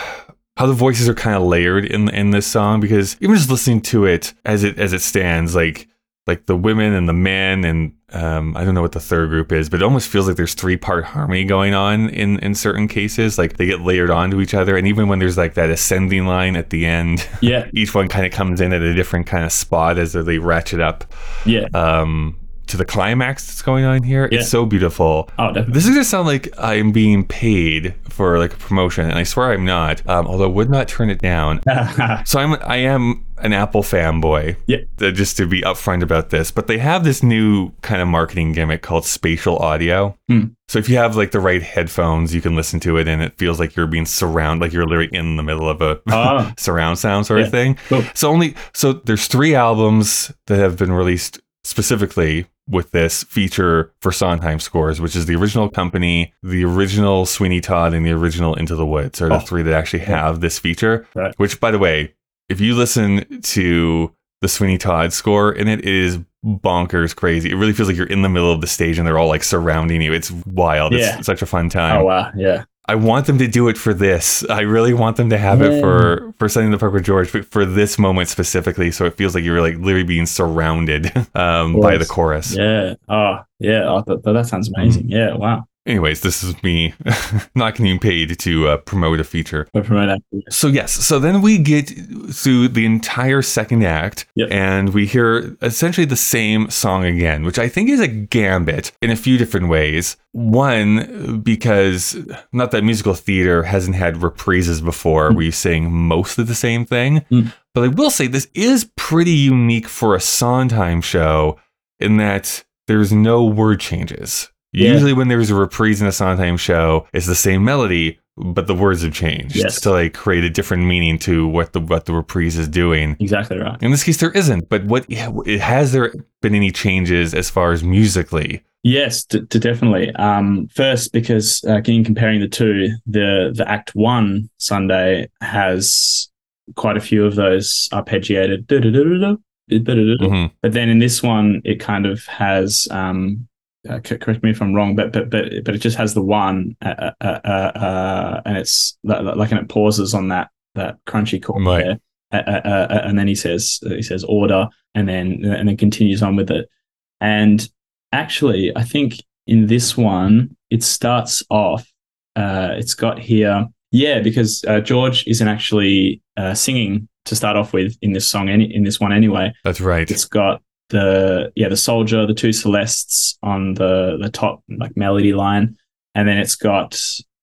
how 0.58 0.66
the 0.68 0.74
voices 0.74 1.10
are 1.10 1.14
kind 1.14 1.36
of 1.36 1.44
layered 1.44 1.84
in 1.86 2.08
in 2.10 2.30
this 2.32 2.48
song. 2.48 2.80
Because 2.80 3.18
even 3.20 3.36
just 3.36 3.50
listening 3.50 3.82
to 3.82 4.06
it 4.06 4.34
as 4.46 4.64
it 4.64 4.78
as 4.80 4.94
it 4.94 5.02
stands, 5.02 5.56
like 5.56 5.88
like 6.28 6.46
the 6.48 6.56
women 6.56 6.94
and 6.94 7.08
the 7.10 7.14
men, 7.14 7.64
and 7.66 7.94
um, 8.14 8.56
I 8.58 8.64
don't 8.64 8.74
know 8.74 8.82
what 8.82 8.94
the 8.94 9.00
third 9.00 9.30
group 9.30 9.52
is, 9.52 9.70
but 9.70 9.82
it 9.82 9.84
almost 9.84 10.08
feels 10.08 10.28
like 10.28 10.38
there's 10.38 10.54
three 10.54 10.78
part 10.78 11.04
harmony 11.04 11.44
going 11.46 11.74
on 11.74 12.10
in 12.10 12.40
in 12.40 12.56
certain 12.56 12.88
cases. 12.88 13.38
Like 13.38 13.58
they 13.58 13.66
get 13.66 13.82
layered 13.82 14.10
onto 14.12 14.40
each 14.42 14.54
other, 14.54 14.78
and 14.78 14.88
even 14.88 15.08
when 15.08 15.20
there's 15.20 15.38
like 15.38 15.56
that 15.56 15.70
ascending 15.72 16.26
line 16.26 16.56
at 16.56 16.70
the 16.70 16.86
end, 16.86 17.28
Yeah, 17.42 17.68
each 17.74 17.94
one 17.94 18.08
kind 18.08 18.26
of 18.26 18.32
comes 18.32 18.62
in 18.62 18.72
at 18.72 18.82
a 18.82 18.94
different 18.94 19.26
kind 19.28 19.44
of 19.46 19.52
spot 19.52 19.98
as 19.98 20.14
they 20.14 20.38
ratchet 20.40 20.80
up 20.80 21.06
yeah. 21.46 21.68
um, 21.74 22.38
to 22.68 22.78
the 22.78 22.86
climax 22.86 23.46
that's 23.48 23.62
going 23.62 23.86
on 23.86 24.04
here. 24.04 24.28
Yeah. 24.32 24.40
It's 24.40 24.50
so 24.50 24.66
beautiful. 24.66 25.30
Oh, 25.40 25.48
definitely. 25.48 25.74
This 25.74 25.84
is 25.86 25.92
gonna 25.92 26.04
sound 26.06 26.28
like 26.28 26.50
I'm 26.58 26.92
being 26.92 27.26
paid 27.26 27.94
for 28.10 28.40
like 28.40 28.54
a 28.54 28.58
promotion, 28.58 29.06
and 29.10 29.18
I 29.20 29.24
swear 29.24 29.52
I'm 29.52 29.66
not. 29.66 30.08
Um, 30.10 30.28
although 30.28 30.50
would 30.50 30.70
not 30.70 30.88
turn 30.88 31.10
it 31.10 31.20
down. 31.20 31.62
So 32.26 32.40
I'm 32.40 32.54
I 32.66 32.78
am 32.78 33.26
an 33.38 33.52
Apple 33.52 33.84
fanboy. 33.84 34.56
Yeah. 34.66 34.78
uh, 35.02 35.12
Just 35.12 35.36
to 35.38 35.46
be 35.46 35.62
upfront 35.62 36.02
about 36.04 36.30
this, 36.30 36.52
but 36.52 36.68
they 36.68 36.78
have 36.78 37.04
this 37.04 37.22
new 37.22 37.72
kind 37.82 38.02
of 38.02 38.08
marketing 38.08 38.54
gimmick 38.54 38.82
called 38.82 39.06
spatial 39.06 39.58
audio. 39.58 40.18
Hmm. 40.30 40.46
So 40.70 40.80
if 40.80 40.88
you 40.90 40.96
have 40.98 41.16
like 41.18 41.32
the 41.32 41.40
right 41.42 41.62
headphones, 41.62 42.34
you 42.34 42.42
can 42.42 42.56
listen 42.56 42.80
to 42.82 42.98
it, 42.98 43.08
and 43.08 43.22
it 43.22 43.38
feels 43.38 43.60
like 43.60 43.76
you're 43.76 43.88
being 43.88 44.06
surrounded, 44.06 44.64
like 44.66 44.74
you're 44.74 44.86
literally 44.86 45.10
in 45.12 45.36
the 45.36 45.44
middle 45.44 45.68
of 45.70 45.82
a 45.82 46.00
Ah. 46.10 46.54
surround 46.58 46.98
sound 46.98 47.26
sort 47.28 47.42
of 47.42 47.52
thing. 47.52 47.78
Cool. 47.90 48.04
So 48.16 48.30
only 48.32 48.56
so 48.74 48.94
there's 48.94 49.28
three 49.28 49.54
albums 49.54 50.32
that 50.48 50.58
have 50.58 50.78
been 50.78 50.94
released 50.94 51.40
specifically 51.64 52.48
with 52.68 52.92
this 52.92 53.24
feature 53.24 53.94
for 54.02 54.12
Sondheim 54.12 54.60
scores, 54.60 55.00
which 55.00 55.16
is 55.16 55.26
the 55.28 55.36
original 55.36 55.70
company, 55.70 56.34
the 56.42 56.66
original 56.66 57.26
Sweeney 57.26 57.62
Todd, 57.62 57.94
and 57.94 58.06
the 58.06 58.12
original 58.12 58.56
Into 58.56 58.76
the 58.76 58.86
Woods 58.86 59.22
are 59.22 59.30
the 59.30 59.36
Oh. 59.36 59.40
three 59.40 59.62
that 59.64 59.74
actually 59.74 60.00
have 60.00 60.42
this 60.42 60.58
feature. 60.58 61.06
Right. 61.14 61.34
Which, 61.38 61.60
by 61.60 61.72
the 61.72 61.78
way, 61.80 62.14
if 62.50 62.60
you 62.60 62.76
listen 62.76 63.42
to 63.42 64.12
the 64.42 64.48
Sweeney 64.48 64.78
Todd 64.78 65.14
score 65.14 65.52
in 65.52 65.68
it, 65.68 65.80
it 65.80 65.86
is 65.86 66.20
bonkers 66.46 67.16
crazy. 67.16 67.52
It 67.52 67.56
really 67.56 67.74
feels 67.74 67.88
like 67.88 67.98
you're 67.98 68.06
in 68.08 68.22
the 68.22 68.30
middle 68.30 68.52
of 68.52 68.62
the 68.62 68.68
stage 68.68 68.98
and 69.00 69.08
they're 69.08 69.18
all 69.18 69.28
like 69.28 69.44
surrounding 69.44 70.02
you. 70.02 70.14
It's 70.14 70.32
wild. 70.32 70.94
Yeah. 70.94 71.18
It's 71.18 71.26
such 71.26 71.42
a 71.42 71.46
fun 71.48 71.68
oh, 71.68 71.70
time. 71.70 72.02
oh 72.02 72.06
wow, 72.06 72.32
yeah. 72.36 72.66
I 72.88 72.96
want 72.96 73.26
them 73.26 73.38
to 73.40 73.48
do 73.48 73.68
it 73.68 73.78
for 73.78 73.94
this. 73.94 74.48
I 74.50 74.62
really 74.62 74.94
want 74.94 75.18
them 75.18 75.30
to 75.32 75.38
have 75.38 75.62
it 75.62 75.82
for 75.82 76.34
for 76.38 76.62
in 76.62 76.72
the 76.72 76.78
Park 76.78 76.94
with 76.94 77.04
George, 77.04 77.32
but 77.32 77.46
for 77.46 77.66
this 77.66 77.98
moment 77.98 78.30
specifically, 78.30 78.92
so 78.92 79.06
it 79.06 79.18
feels 79.18 79.34
like 79.34 79.44
you're 79.44 79.62
like 79.62 79.76
literally 79.78 80.04
being 80.04 80.26
surrounded 80.26 81.12
um, 81.36 81.80
by 81.80 81.98
the 81.98 82.06
chorus. 82.06 82.56
Yeah. 82.56 82.94
Oh, 83.10 83.40
yeah. 83.60 83.86
Oh, 83.86 84.04
that, 84.06 84.24
that 84.24 84.46
sounds 84.46 84.70
amazing. 84.70 85.06
Mm. 85.08 85.12
Yeah. 85.12 85.34
Wow. 85.36 85.68
Anyways, 85.88 86.22
this 86.22 86.44
is 86.44 86.62
me 86.64 86.96
not 87.56 87.76
getting 87.76 88.00
paid 88.00 88.40
to 88.40 88.68
uh, 88.70 88.78
promote 88.78 89.20
a 89.20 89.24
feature. 89.24 89.68
Promote. 89.72 90.20
So 90.50 90.68
yes, 90.68 90.92
so 90.92 91.20
then 91.20 91.44
we 91.44 91.60
get 91.60 91.90
through 92.34 92.70
the 92.70 92.86
entire 92.88 93.44
second 93.44 93.84
act, 93.84 94.26
Yep. 94.36 94.50
and 94.52 94.94
we 94.96 95.06
hear 95.06 95.56
essentially 95.62 96.06
the 96.06 96.16
same 96.16 96.72
song 96.72 97.06
again, 97.06 97.44
which 97.44 97.60
I 97.60 97.70
think 97.70 97.90
is 97.90 98.00
a 98.00 98.08
gambit 98.08 98.94
in 99.02 99.12
a 99.12 99.16
few 99.16 99.38
different 99.38 99.68
ways. 99.68 100.18
One, 100.32 101.42
because 101.42 102.18
not 102.52 102.72
that 102.72 102.84
musical 102.84 103.14
theater 103.14 103.64
hasn't 103.64 103.96
had 103.96 104.16
reprises 104.16 104.84
before, 104.84 105.30
Mm. 105.30 105.36
where 105.36 105.46
you 105.46 105.52
sing 105.52 105.92
most 105.92 106.40
of 106.40 106.48
the 106.48 106.56
same 106.56 106.86
thing, 106.86 107.22
Mm. 107.32 107.54
but 107.76 107.84
I 107.84 107.88
will 107.90 108.10
say 108.10 108.26
this 108.26 108.48
is 108.56 108.90
pretty 108.98 109.32
unique 109.32 109.88
for 109.88 110.16
a 110.16 110.20
Sondheim 110.20 111.02
show 111.02 111.60
in 112.00 112.18
that 112.18 112.64
there's 112.88 113.14
no 113.14 113.46
word 113.46 113.80
changes. 113.80 114.50
Yeah. 114.76 114.92
Usually, 114.92 115.14
when 115.14 115.28
there's 115.30 115.50
a 115.50 115.56
reprise 115.56 116.02
in 116.02 116.08
a 116.08 116.12
Sondheim 116.12 116.58
show, 116.58 117.08
it's 117.14 117.26
the 117.28 117.36
same 117.36 117.64
melody, 117.64 118.20
but 118.38 118.68
the 118.68 118.76
words 118.76 119.02
have 119.04 119.14
changed 119.14 119.56
Yes. 119.56 119.80
to 119.82 119.92
like 119.92 120.14
create 120.14 120.44
a 120.44 120.50
different 120.50 120.84
meaning 120.84 121.18
to 121.20 121.48
what 121.48 121.74
the 121.74 121.80
what 121.80 122.06
the 122.06 122.14
reprise 122.14 122.58
is 122.58 122.68
doing. 122.68 123.16
Exactly 123.20 123.58
right. 123.58 123.82
In 123.82 123.92
this 123.92 124.04
case, 124.04 124.18
there 124.18 124.32
isn't. 124.32 124.68
But 124.70 124.84
what 124.86 125.06
it 125.10 125.62
has 125.62 125.92
there 125.94 126.14
been 126.42 126.54
any 126.56 126.72
changes 126.72 127.34
as 127.34 127.50
far 127.50 127.72
as 127.72 127.84
musically? 127.84 128.64
Yes, 128.84 129.24
d- 129.26 129.40
d- 129.50 129.58
definitely. 129.60 130.12
Um, 130.16 130.68
first, 130.76 131.12
because 131.12 131.64
uh, 131.68 131.82
in 131.86 132.04
comparing 132.04 132.40
the 132.42 132.48
two, 132.48 132.90
the 133.08 133.52
the 133.56 133.68
Act 133.68 133.96
One 133.96 134.50
Sunday 134.58 135.28
has 135.42 136.30
quite 136.76 136.98
a 136.98 137.02
few 137.02 137.26
of 137.26 137.36
those 137.36 137.88
arpeggiated. 137.94 138.68
Mhm. 139.70 140.52
but 140.62 140.74
then 140.74 140.90
in 140.90 141.00
this 141.00 141.24
one, 141.24 141.62
it 141.64 141.80
kind 141.80 142.06
of 142.06 142.26
has. 142.28 142.88
Um, 142.92 143.48
uh, 143.90 144.00
correct 144.00 144.44
me 144.44 144.52
if 144.52 144.62
I'm 144.62 144.74
wrong, 144.74 144.96
but 144.96 145.12
but 145.12 145.30
but 145.30 145.46
but 145.64 145.76
it 145.76 145.80
just 145.80 145.98
has 145.98 146.14
the 146.14 146.22
one, 146.22 146.76
uh, 146.82 147.12
uh, 147.22 147.40
uh, 147.46 147.48
uh, 147.48 148.42
and 148.46 148.58
it's 148.58 148.98
li- 149.04 149.20
li- 149.20 149.36
like 149.36 149.52
and 149.52 149.60
it 149.60 149.70
pauses 149.70 150.14
on 150.14 150.30
that 150.30 150.50
that 150.76 150.98
crunchy 151.06 151.42
chord 151.42 151.66
Right. 151.66 151.84
there, 151.86 152.00
uh, 152.32 152.50
uh, 152.50 152.62
uh, 152.66 152.88
uh, 152.94 153.02
and 153.06 153.18
then 153.18 153.28
he 153.28 153.36
says 153.36 153.80
he 153.84 154.02
says 154.02 154.24
order, 154.24 154.68
and 154.94 155.08
then 155.08 155.44
and 155.46 155.68
then 155.70 155.78
continues 155.78 156.22
on 156.24 156.36
with 156.36 156.50
it, 156.52 156.68
and 157.22 157.68
actually, 158.12 158.76
I 158.76 158.84
think 158.84 159.24
in 159.48 159.68
this 159.68 159.96
one 159.96 160.56
it 160.70 160.84
starts 160.84 161.44
off. 161.50 161.88
Uh, 162.36 162.72
it's 162.78 162.94
got 162.96 163.20
here, 163.20 163.68
yeah, 163.92 164.20
because 164.20 164.64
uh, 164.68 164.80
George 164.82 165.26
isn't 165.28 165.48
actually 165.48 166.22
uh, 166.38 166.54
singing 166.54 167.08
to 167.26 167.36
start 167.36 167.56
off 167.56 167.72
with 167.74 167.96
in 168.02 168.14
this 168.14 168.28
song, 168.28 168.50
any 168.50 168.66
in 168.74 168.84
this 168.84 169.00
one 169.00 169.14
anyway. 169.14 169.54
That's 169.64 169.80
right. 169.82 170.10
It's 170.10 170.26
got 170.26 170.62
the 170.90 171.52
yeah 171.56 171.70
the 171.70 171.78
soldier, 171.78 172.26
the 172.26 172.34
two 172.34 172.54
celestes 172.54 173.38
on 173.44 173.74
the 173.76 174.18
the 174.22 174.30
top 174.30 174.64
like 174.78 174.96
melody 174.96 175.34
line, 175.34 175.76
and 176.14 176.28
then 176.28 176.38
it's 176.38 176.56
got 176.56 177.00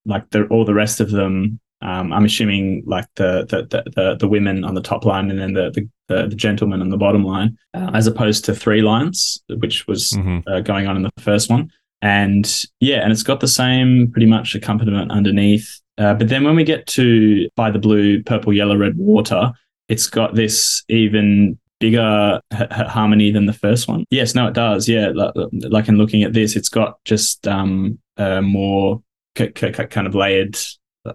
like 0.06 0.28
the 0.30 0.44
all 0.46 0.64
the 0.64 0.74
rest 0.74 1.00
of 1.00 1.10
them. 1.10 1.58
Um, 1.80 2.12
I'm 2.12 2.24
assuming 2.24 2.84
like 2.86 3.06
the 3.16 3.44
the, 3.48 3.66
the 3.66 3.90
the 3.96 4.16
the 4.20 4.28
women 4.28 4.64
on 4.64 4.74
the 4.74 4.80
top 4.82 5.04
line, 5.04 5.30
and 5.30 5.38
then 5.38 5.52
the 5.54 5.70
the, 5.70 5.88
the, 6.08 6.28
the 6.28 6.36
gentleman 6.36 6.80
on 6.80 6.90
the 6.90 6.96
bottom 6.96 7.24
line, 7.24 7.56
uh, 7.74 7.90
as 7.94 8.06
opposed 8.06 8.44
to 8.44 8.54
three 8.54 8.82
lines, 8.82 9.42
which 9.48 9.86
was 9.86 10.12
hmm 10.12 10.38
uh, 10.46 10.60
going 10.60 10.86
on 10.86 10.96
in 10.96 11.02
the 11.02 11.12
first 11.18 11.50
one. 11.50 11.70
And 12.00 12.64
yeah, 12.80 13.02
and 13.02 13.12
it's 13.12 13.22
got 13.22 13.40
the 13.40 13.48
same 13.48 14.10
pretty 14.10 14.26
much 14.26 14.54
accompaniment 14.54 15.10
underneath. 15.12 15.80
Uh, 15.98 16.14
but 16.14 16.28
then 16.28 16.42
when 16.42 16.56
we 16.56 16.64
get 16.64 16.86
to 16.88 17.48
by 17.54 17.70
the 17.70 17.78
blue, 17.78 18.22
purple, 18.22 18.52
yellow, 18.52 18.76
red 18.76 18.96
water, 18.96 19.52
it's 19.88 20.08
got 20.08 20.34
this 20.34 20.82
even 20.88 21.58
bigger 21.82 22.40
h- 22.54 22.70
harmony 22.70 23.30
than 23.32 23.46
the 23.46 23.52
first 23.52 23.88
one. 23.88 24.04
Yes, 24.10 24.34
no, 24.34 24.46
it 24.46 24.54
does. 24.54 24.88
Yeah, 24.88 25.10
like, 25.14 25.34
like 25.52 25.88
in 25.88 25.98
looking 25.98 26.22
at 26.22 26.32
this, 26.32 26.56
it's 26.56 26.68
got 26.68 27.04
just 27.04 27.46
um, 27.48 27.98
uh, 28.16 28.40
more 28.40 29.02
c- 29.36 29.52
c- 29.54 29.72
kind 29.72 30.06
of 30.06 30.14
layered 30.14 30.56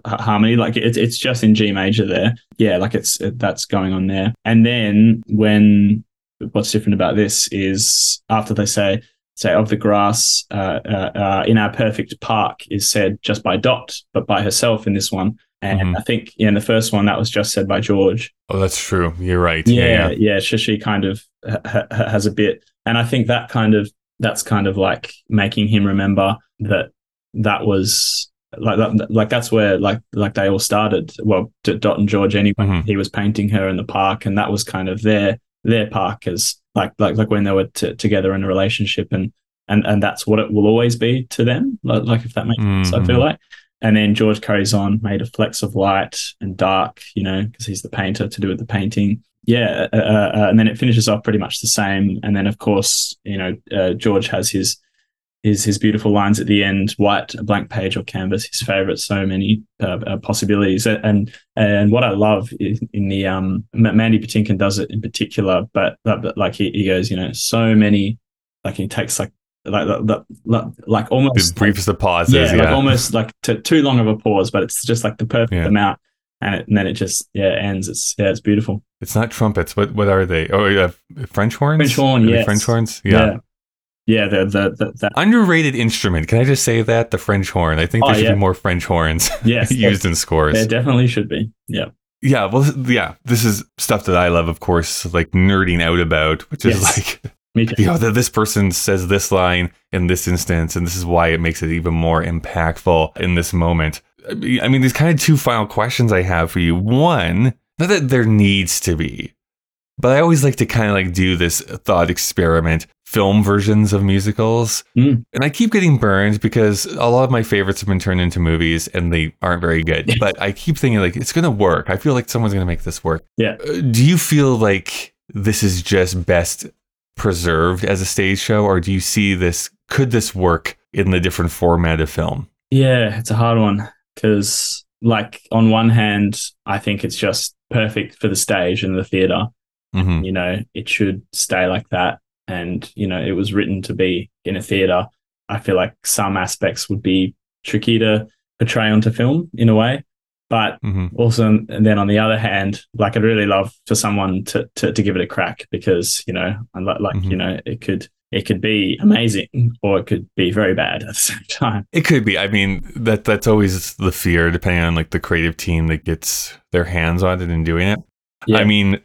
harmony. 0.06 0.56
Like 0.56 0.76
it's 0.76 0.98
it's 0.98 1.16
just 1.18 1.42
in 1.42 1.54
G 1.54 1.72
major 1.72 2.06
there. 2.06 2.34
Yeah, 2.58 2.76
like 2.76 2.94
it's 2.94 3.18
that's 3.34 3.64
going 3.64 3.92
on 3.92 4.06
there. 4.06 4.34
And 4.44 4.64
then 4.64 5.22
when 5.28 6.04
what's 6.52 6.70
different 6.70 6.94
about 6.94 7.16
this 7.16 7.48
is 7.48 8.22
after 8.28 8.54
they 8.54 8.66
say 8.66 9.02
say 9.38 9.52
of 9.54 9.68
the 9.68 9.76
grass 9.76 10.44
uh, 10.50 10.80
uh, 10.84 11.10
uh, 11.14 11.44
in 11.46 11.56
our 11.58 11.72
perfect 11.72 12.20
park 12.20 12.60
is 12.70 12.90
said 12.90 13.18
just 13.22 13.42
by 13.44 13.56
Dot, 13.56 13.96
but 14.12 14.26
by 14.26 14.42
herself 14.42 14.86
in 14.86 14.94
this 14.94 15.12
one. 15.12 15.36
And 15.62 15.80
Mhm. 15.80 15.96
I 15.96 16.00
think 16.02 16.32
yeah, 16.36 16.48
in 16.48 16.54
the 16.54 16.60
first 16.60 16.92
one 16.92 17.06
that 17.06 17.18
was 17.18 17.30
just 17.30 17.52
said 17.52 17.66
by 17.68 17.80
George. 17.80 18.32
Oh, 18.48 18.58
that's 18.58 18.80
true. 18.80 19.14
You're 19.18 19.40
right. 19.40 19.66
Yeah, 19.66 20.10
yeah. 20.10 20.38
So 20.40 20.56
she 20.56 20.78
kind 20.78 21.04
of 21.04 21.22
ha- 21.48 21.60
ha- 21.64 21.86
has 22.10 22.26
a 22.26 22.32
bit, 22.32 22.64
and 22.86 22.96
I 22.98 23.04
think 23.04 23.26
that 23.28 23.48
kind 23.48 23.74
of 23.74 23.90
that's 24.20 24.42
kind 24.42 24.66
of 24.66 24.76
like 24.76 25.12
making 25.28 25.68
him 25.68 25.84
remember 25.84 26.36
that 26.60 26.90
that 27.34 27.64
was 27.66 28.30
like 28.56 28.78
that, 28.78 29.06
like 29.10 29.28
that's 29.28 29.52
where 29.52 29.78
like 29.78 30.00
like 30.12 30.34
they 30.34 30.48
all 30.48 30.58
started. 30.60 31.12
Well, 31.22 31.52
D- 31.64 31.78
Dot 31.78 31.98
and 31.98 32.08
George 32.08 32.34
anyway. 32.36 32.54
Mhm. 32.66 32.84
He 32.86 32.96
was 32.96 33.08
painting 33.08 33.48
her 33.50 33.68
in 33.68 33.76
the 33.76 33.84
park, 33.84 34.26
and 34.26 34.36
that 34.38 34.50
was 34.50 34.62
kind 34.64 34.88
of 34.88 35.02
their 35.02 35.38
their 35.64 35.88
park 35.88 36.26
as 36.28 36.54
like 36.78 36.92
like 36.98 37.16
like 37.16 37.30
when 37.30 37.44
they 37.44 37.52
were 37.52 37.66
t- 37.66 37.94
together 37.94 38.32
in 38.34 38.42
a 38.44 38.46
relationship, 38.46 39.08
and 39.12 39.32
and 39.68 39.86
and 39.86 40.02
that's 40.02 40.26
what 40.26 40.38
it 40.38 40.52
will 40.52 40.66
always 40.66 40.96
be 40.96 41.24
to 41.30 41.44
them. 41.44 41.78
Like, 41.82 42.04
like 42.04 42.24
if 42.24 42.34
that 42.34 42.46
makes 42.46 42.62
sense, 42.62 42.92
I 42.92 43.04
feel 43.04 43.16
Mhm. 43.18 43.20
like. 43.28 43.38
And 43.80 43.96
then 43.96 44.14
George 44.14 44.40
carries 44.40 44.74
on, 44.74 44.98
made 45.02 45.20
of 45.22 45.30
flecks 45.32 45.62
of 45.62 45.76
light 45.76 46.18
and 46.40 46.56
dark, 46.56 47.00
you 47.14 47.22
know, 47.22 47.44
because 47.44 47.64
he's 47.66 47.82
the 47.82 47.88
painter 47.88 48.26
to 48.26 48.40
do 48.40 48.48
with 48.48 48.58
the 48.58 48.66
painting. 48.66 49.22
Yeah, 49.44 49.86
uh, 49.92 49.96
uh, 49.96 50.32
uh, 50.34 50.46
and 50.50 50.58
then 50.58 50.66
it 50.66 50.76
finishes 50.78 51.08
off 51.08 51.22
pretty 51.22 51.38
much 51.38 51.60
the 51.60 51.68
same. 51.68 52.18
And 52.24 52.34
then, 52.36 52.46
of 52.48 52.58
course, 52.58 53.16
you 53.22 53.38
know, 53.38 53.56
uh, 53.72 53.92
George 53.92 54.26
has 54.28 54.50
his 54.50 54.76
his 55.42 55.64
his 55.64 55.78
beautiful 55.78 56.12
lines 56.12 56.40
at 56.40 56.46
the 56.46 56.64
end, 56.64 56.92
white, 56.98 57.34
a 57.34 57.42
blank 57.44 57.70
page 57.70 57.96
or 57.96 58.02
canvas, 58.02 58.44
his 58.46 58.60
favorite. 58.62 58.98
So 58.98 59.24
many 59.26 59.62
uh, 59.80 59.98
uh, 60.06 60.16
possibilities, 60.18 60.86
and 60.86 61.32
and 61.56 61.92
what 61.92 62.04
I 62.04 62.10
love 62.10 62.50
in, 62.58 62.78
in 62.92 63.08
the 63.08 63.26
um, 63.26 63.64
Mandy 63.72 64.18
Patinkin 64.18 64.58
does 64.58 64.78
it 64.78 64.90
in 64.90 65.00
particular, 65.00 65.64
but, 65.72 65.96
but, 66.04 66.22
but 66.22 66.36
like 66.36 66.54
he, 66.54 66.70
he 66.72 66.86
goes, 66.86 67.10
you 67.10 67.16
know, 67.16 67.32
so 67.32 67.74
many, 67.74 68.18
like 68.64 68.74
he 68.74 68.88
takes 68.88 69.18
like 69.18 69.32
like 69.64 69.86
like, 69.86 70.22
like, 70.44 70.66
like 70.86 71.04
The 71.06 71.10
almost 71.14 71.54
briefest 71.56 71.88
of 71.88 71.98
pauses. 71.98 72.34
yeah, 72.34 72.54
Yeah. 72.54 72.62
like 72.64 72.68
almost 72.74 73.12
like 73.14 73.32
t- 73.42 73.60
too 73.60 73.82
long 73.82 73.98
of 74.00 74.06
a 74.06 74.16
pause, 74.16 74.50
but 74.50 74.62
it's 74.62 74.84
just 74.84 75.04
like 75.04 75.18
the 75.18 75.26
perfect 75.26 75.52
Yeah. 75.52 75.66
amount, 75.66 76.00
and, 76.40 76.54
it, 76.56 76.68
and 76.68 76.76
then 76.76 76.86
it 76.86 76.94
just 76.94 77.28
yeah 77.34 77.54
ends. 77.60 77.88
It's 77.88 78.14
yeah, 78.18 78.30
it's 78.30 78.40
beautiful. 78.40 78.82
It's 79.00 79.14
not 79.14 79.30
trumpets. 79.30 79.76
What 79.76 79.92
what 79.94 80.08
are 80.08 80.26
they? 80.26 80.48
Oh, 80.48 80.66
yeah, 80.66 80.90
French 81.26 81.54
horns. 81.56 81.78
French 81.78 81.94
horn, 81.96 82.28
yes. 82.28 82.44
French 82.44 82.64
horns. 82.64 83.00
Yeah. 83.04 83.12
yeah, 83.26 83.36
yeah. 84.08 84.26
The 84.26 84.44
the, 84.46 84.70
the, 84.70 84.92
the 85.00 85.10
Underrated 85.16 85.74
instrument. 85.76 86.26
Can 86.28 86.38
I 86.38 86.44
just 86.44 86.64
say 86.64 86.82
that 86.82 87.10
the 87.12 87.18
French 87.18 87.50
horn? 87.50 87.78
I 87.78 87.86
think 87.86 88.04
there 88.04 88.14
Oh, 88.14 88.16
should 88.18 88.24
yeah. 88.24 88.32
be 88.32 88.38
more 88.38 88.54
French 88.54 88.84
horns 88.86 89.30
yes, 89.44 89.70
used 89.70 90.04
in 90.04 90.14
scores. 90.16 90.54
there 90.54 90.66
definitely 90.66 91.06
should 91.06 91.28
be. 91.28 91.50
Yeah, 91.68 91.90
Yeah, 92.22 92.46
well, 92.46 92.64
yeah, 92.86 93.14
this 93.24 93.44
is 93.44 93.62
stuff 93.78 94.04
that 94.06 94.16
I 94.16 94.28
love, 94.28 94.48
of 94.48 94.58
course, 94.60 95.04
like 95.14 95.30
nerding 95.30 95.80
out 95.82 96.00
about, 96.00 96.42
which 96.50 96.64
is 96.64 96.80
Yes. 96.80 96.96
like, 96.96 97.32
you 97.78 97.86
know, 97.86 97.96
that 97.98 98.14
this 98.14 98.28
person 98.30 98.70
says 98.72 99.08
this 99.08 99.30
line 99.32 99.70
in 99.92 100.06
this 100.08 100.26
instance, 100.28 100.74
and 100.76 100.86
this 100.86 100.96
is 100.96 101.04
why 101.04 101.28
it 101.28 101.40
makes 101.40 101.62
it 101.62 101.70
even 101.70 101.94
more 101.94 102.22
impactful 102.22 103.16
in 103.18 103.34
this 103.34 103.52
moment. 103.52 104.00
I 104.30 104.34
mean, 104.34 104.60
I 104.60 104.68
mean, 104.68 104.80
there's 104.82 104.92
kind 104.92 105.12
of 105.14 105.20
two 105.20 105.36
final 105.36 105.66
questions 105.66 106.12
I 106.12 106.22
have 106.22 106.50
for 106.50 106.60
you. 106.60 106.74
One, 106.76 107.54
not 107.78 107.88
that 107.88 108.08
there 108.10 108.24
needs 108.26 108.78
to 108.80 108.94
be, 108.96 109.32
but 109.98 110.16
I 110.16 110.20
always 110.20 110.44
like 110.44 110.56
to 110.56 110.66
kind 110.66 110.88
of 110.88 110.94
like 110.94 111.12
do 111.14 111.36
this 111.36 111.60
thought 111.60 112.10
experiment 112.10 112.86
film 113.08 113.42
versions 113.42 113.94
of 113.94 114.02
musicals. 114.02 114.84
Mm. 114.94 115.24
And 115.32 115.42
I 115.42 115.48
keep 115.48 115.72
getting 115.72 115.96
burned 115.96 116.40
because 116.40 116.84
a 116.84 117.06
lot 117.06 117.24
of 117.24 117.30
my 117.30 117.42
favorites 117.42 117.80
have 117.80 117.88
been 117.88 117.98
turned 117.98 118.20
into 118.20 118.38
movies 118.38 118.86
and 118.88 119.10
they 119.10 119.34
aren't 119.40 119.62
very 119.62 119.82
good. 119.82 120.12
but 120.20 120.38
I 120.42 120.52
keep 120.52 120.76
thinking 120.76 121.00
like 121.00 121.16
it's 121.16 121.32
going 121.32 121.44
to 121.44 121.50
work. 121.50 121.88
I 121.88 121.96
feel 121.96 122.12
like 122.12 122.28
someone's 122.28 122.52
going 122.52 122.66
to 122.66 122.70
make 122.70 122.82
this 122.82 123.02
work. 123.02 123.24
Yeah. 123.38 123.56
Uh, 123.66 123.80
Do 123.80 124.04
you 124.04 124.18
feel 124.18 124.56
like 124.56 125.14
this 125.30 125.62
is 125.62 125.80
just 125.80 126.26
best 126.26 126.66
preserved 127.16 127.82
as 127.82 128.02
a 128.02 128.04
stage 128.04 128.40
show 128.40 128.66
or 128.66 128.78
do 128.78 128.92
you 128.92 129.00
see 129.00 129.32
this 129.34 129.70
could 129.88 130.10
this 130.10 130.34
work 130.34 130.76
in 130.92 131.10
the 131.10 131.18
different 131.18 131.50
format 131.50 132.02
of 132.02 132.10
film? 132.10 132.50
Yeah, 132.70 133.18
it's 133.18 133.30
a 133.30 133.34
hard 133.36 133.58
one 133.58 133.88
because, 134.14 134.84
like, 135.00 135.40
on 135.50 135.70
one 135.70 135.88
hand, 135.88 136.42
I 136.66 136.78
think 136.78 137.04
it's 137.04 137.16
just 137.16 137.54
perfect 137.70 138.16
for 138.20 138.28
the 138.28 138.36
stage 138.36 138.84
and 138.84 138.98
the 138.98 139.04
theater. 139.04 139.46
Mhm. 139.96 140.26
You 140.26 140.32
know, 140.32 140.62
it 140.74 140.90
should 140.90 141.22
stay 141.32 141.66
like 141.66 141.88
that. 141.88 142.18
And, 142.48 142.90
you 142.96 143.06
know, 143.06 143.20
it 143.22 143.32
was 143.32 143.52
written 143.52 143.82
to 143.82 143.94
be 143.94 144.30
in 144.44 144.56
a 144.56 144.62
theater. 144.62 145.06
I 145.48 145.58
feel 145.60 145.76
like 145.76 145.94
some 146.04 146.36
aspects 146.36 146.88
would 146.88 147.02
be 147.02 147.34
tricky 147.64 147.98
to 148.00 148.26
portray 148.58 148.88
onto 148.90 149.10
film 149.10 149.50
in 149.54 149.68
a 149.68 149.74
way. 149.74 150.02
But 150.50 150.80
Mhm. 150.82 151.10
also, 151.14 151.46
and 151.68 151.84
then 151.86 151.98
on 151.98 152.06
the 152.06 152.18
other 152.18 152.38
hand, 152.38 152.80
like 152.94 153.16
I'd 153.16 153.22
really 153.22 153.44
love 153.46 153.72
for 153.86 153.94
someone 153.94 154.44
to, 154.44 154.68
to, 154.76 154.92
to 154.92 155.02
give 155.02 155.14
it 155.14 155.20
a 155.22 155.26
crack 155.26 155.66
because, 155.70 156.24
you 156.26 156.32
know, 156.32 156.56
like, 156.74 157.00
like 157.00 157.16
Mhm. 157.16 157.30
you 157.30 157.36
know, 157.36 157.60
it 157.66 157.82
could, 157.82 158.08
it 158.32 158.46
could 158.46 158.60
be 158.62 158.98
amazing 159.02 159.48
or 159.82 159.98
it 159.98 160.06
could 160.06 160.26
be 160.36 160.50
very 160.50 160.74
bad 160.74 161.02
at 161.02 161.08
the 161.08 161.14
same 161.30 161.44
time. 161.50 161.86
It 161.92 162.06
could 162.06 162.24
be. 162.24 162.38
I 162.38 162.48
mean, 162.48 162.82
that 162.96 163.24
that's 163.24 163.46
always 163.46 163.94
the 163.96 164.12
fear 164.12 164.50
depending 164.50 164.82
on 164.82 164.94
like 164.94 165.10
the 165.10 165.20
creative 165.20 165.56
team 165.58 165.86
that 165.88 166.04
gets 166.04 166.56
their 166.72 166.84
hands 166.84 167.22
on 167.22 167.42
it 167.42 167.50
and 167.50 167.64
doing 167.66 167.88
it. 167.88 167.98
Yeah. 168.46 168.56
I 168.58 168.64
mean, 168.64 169.00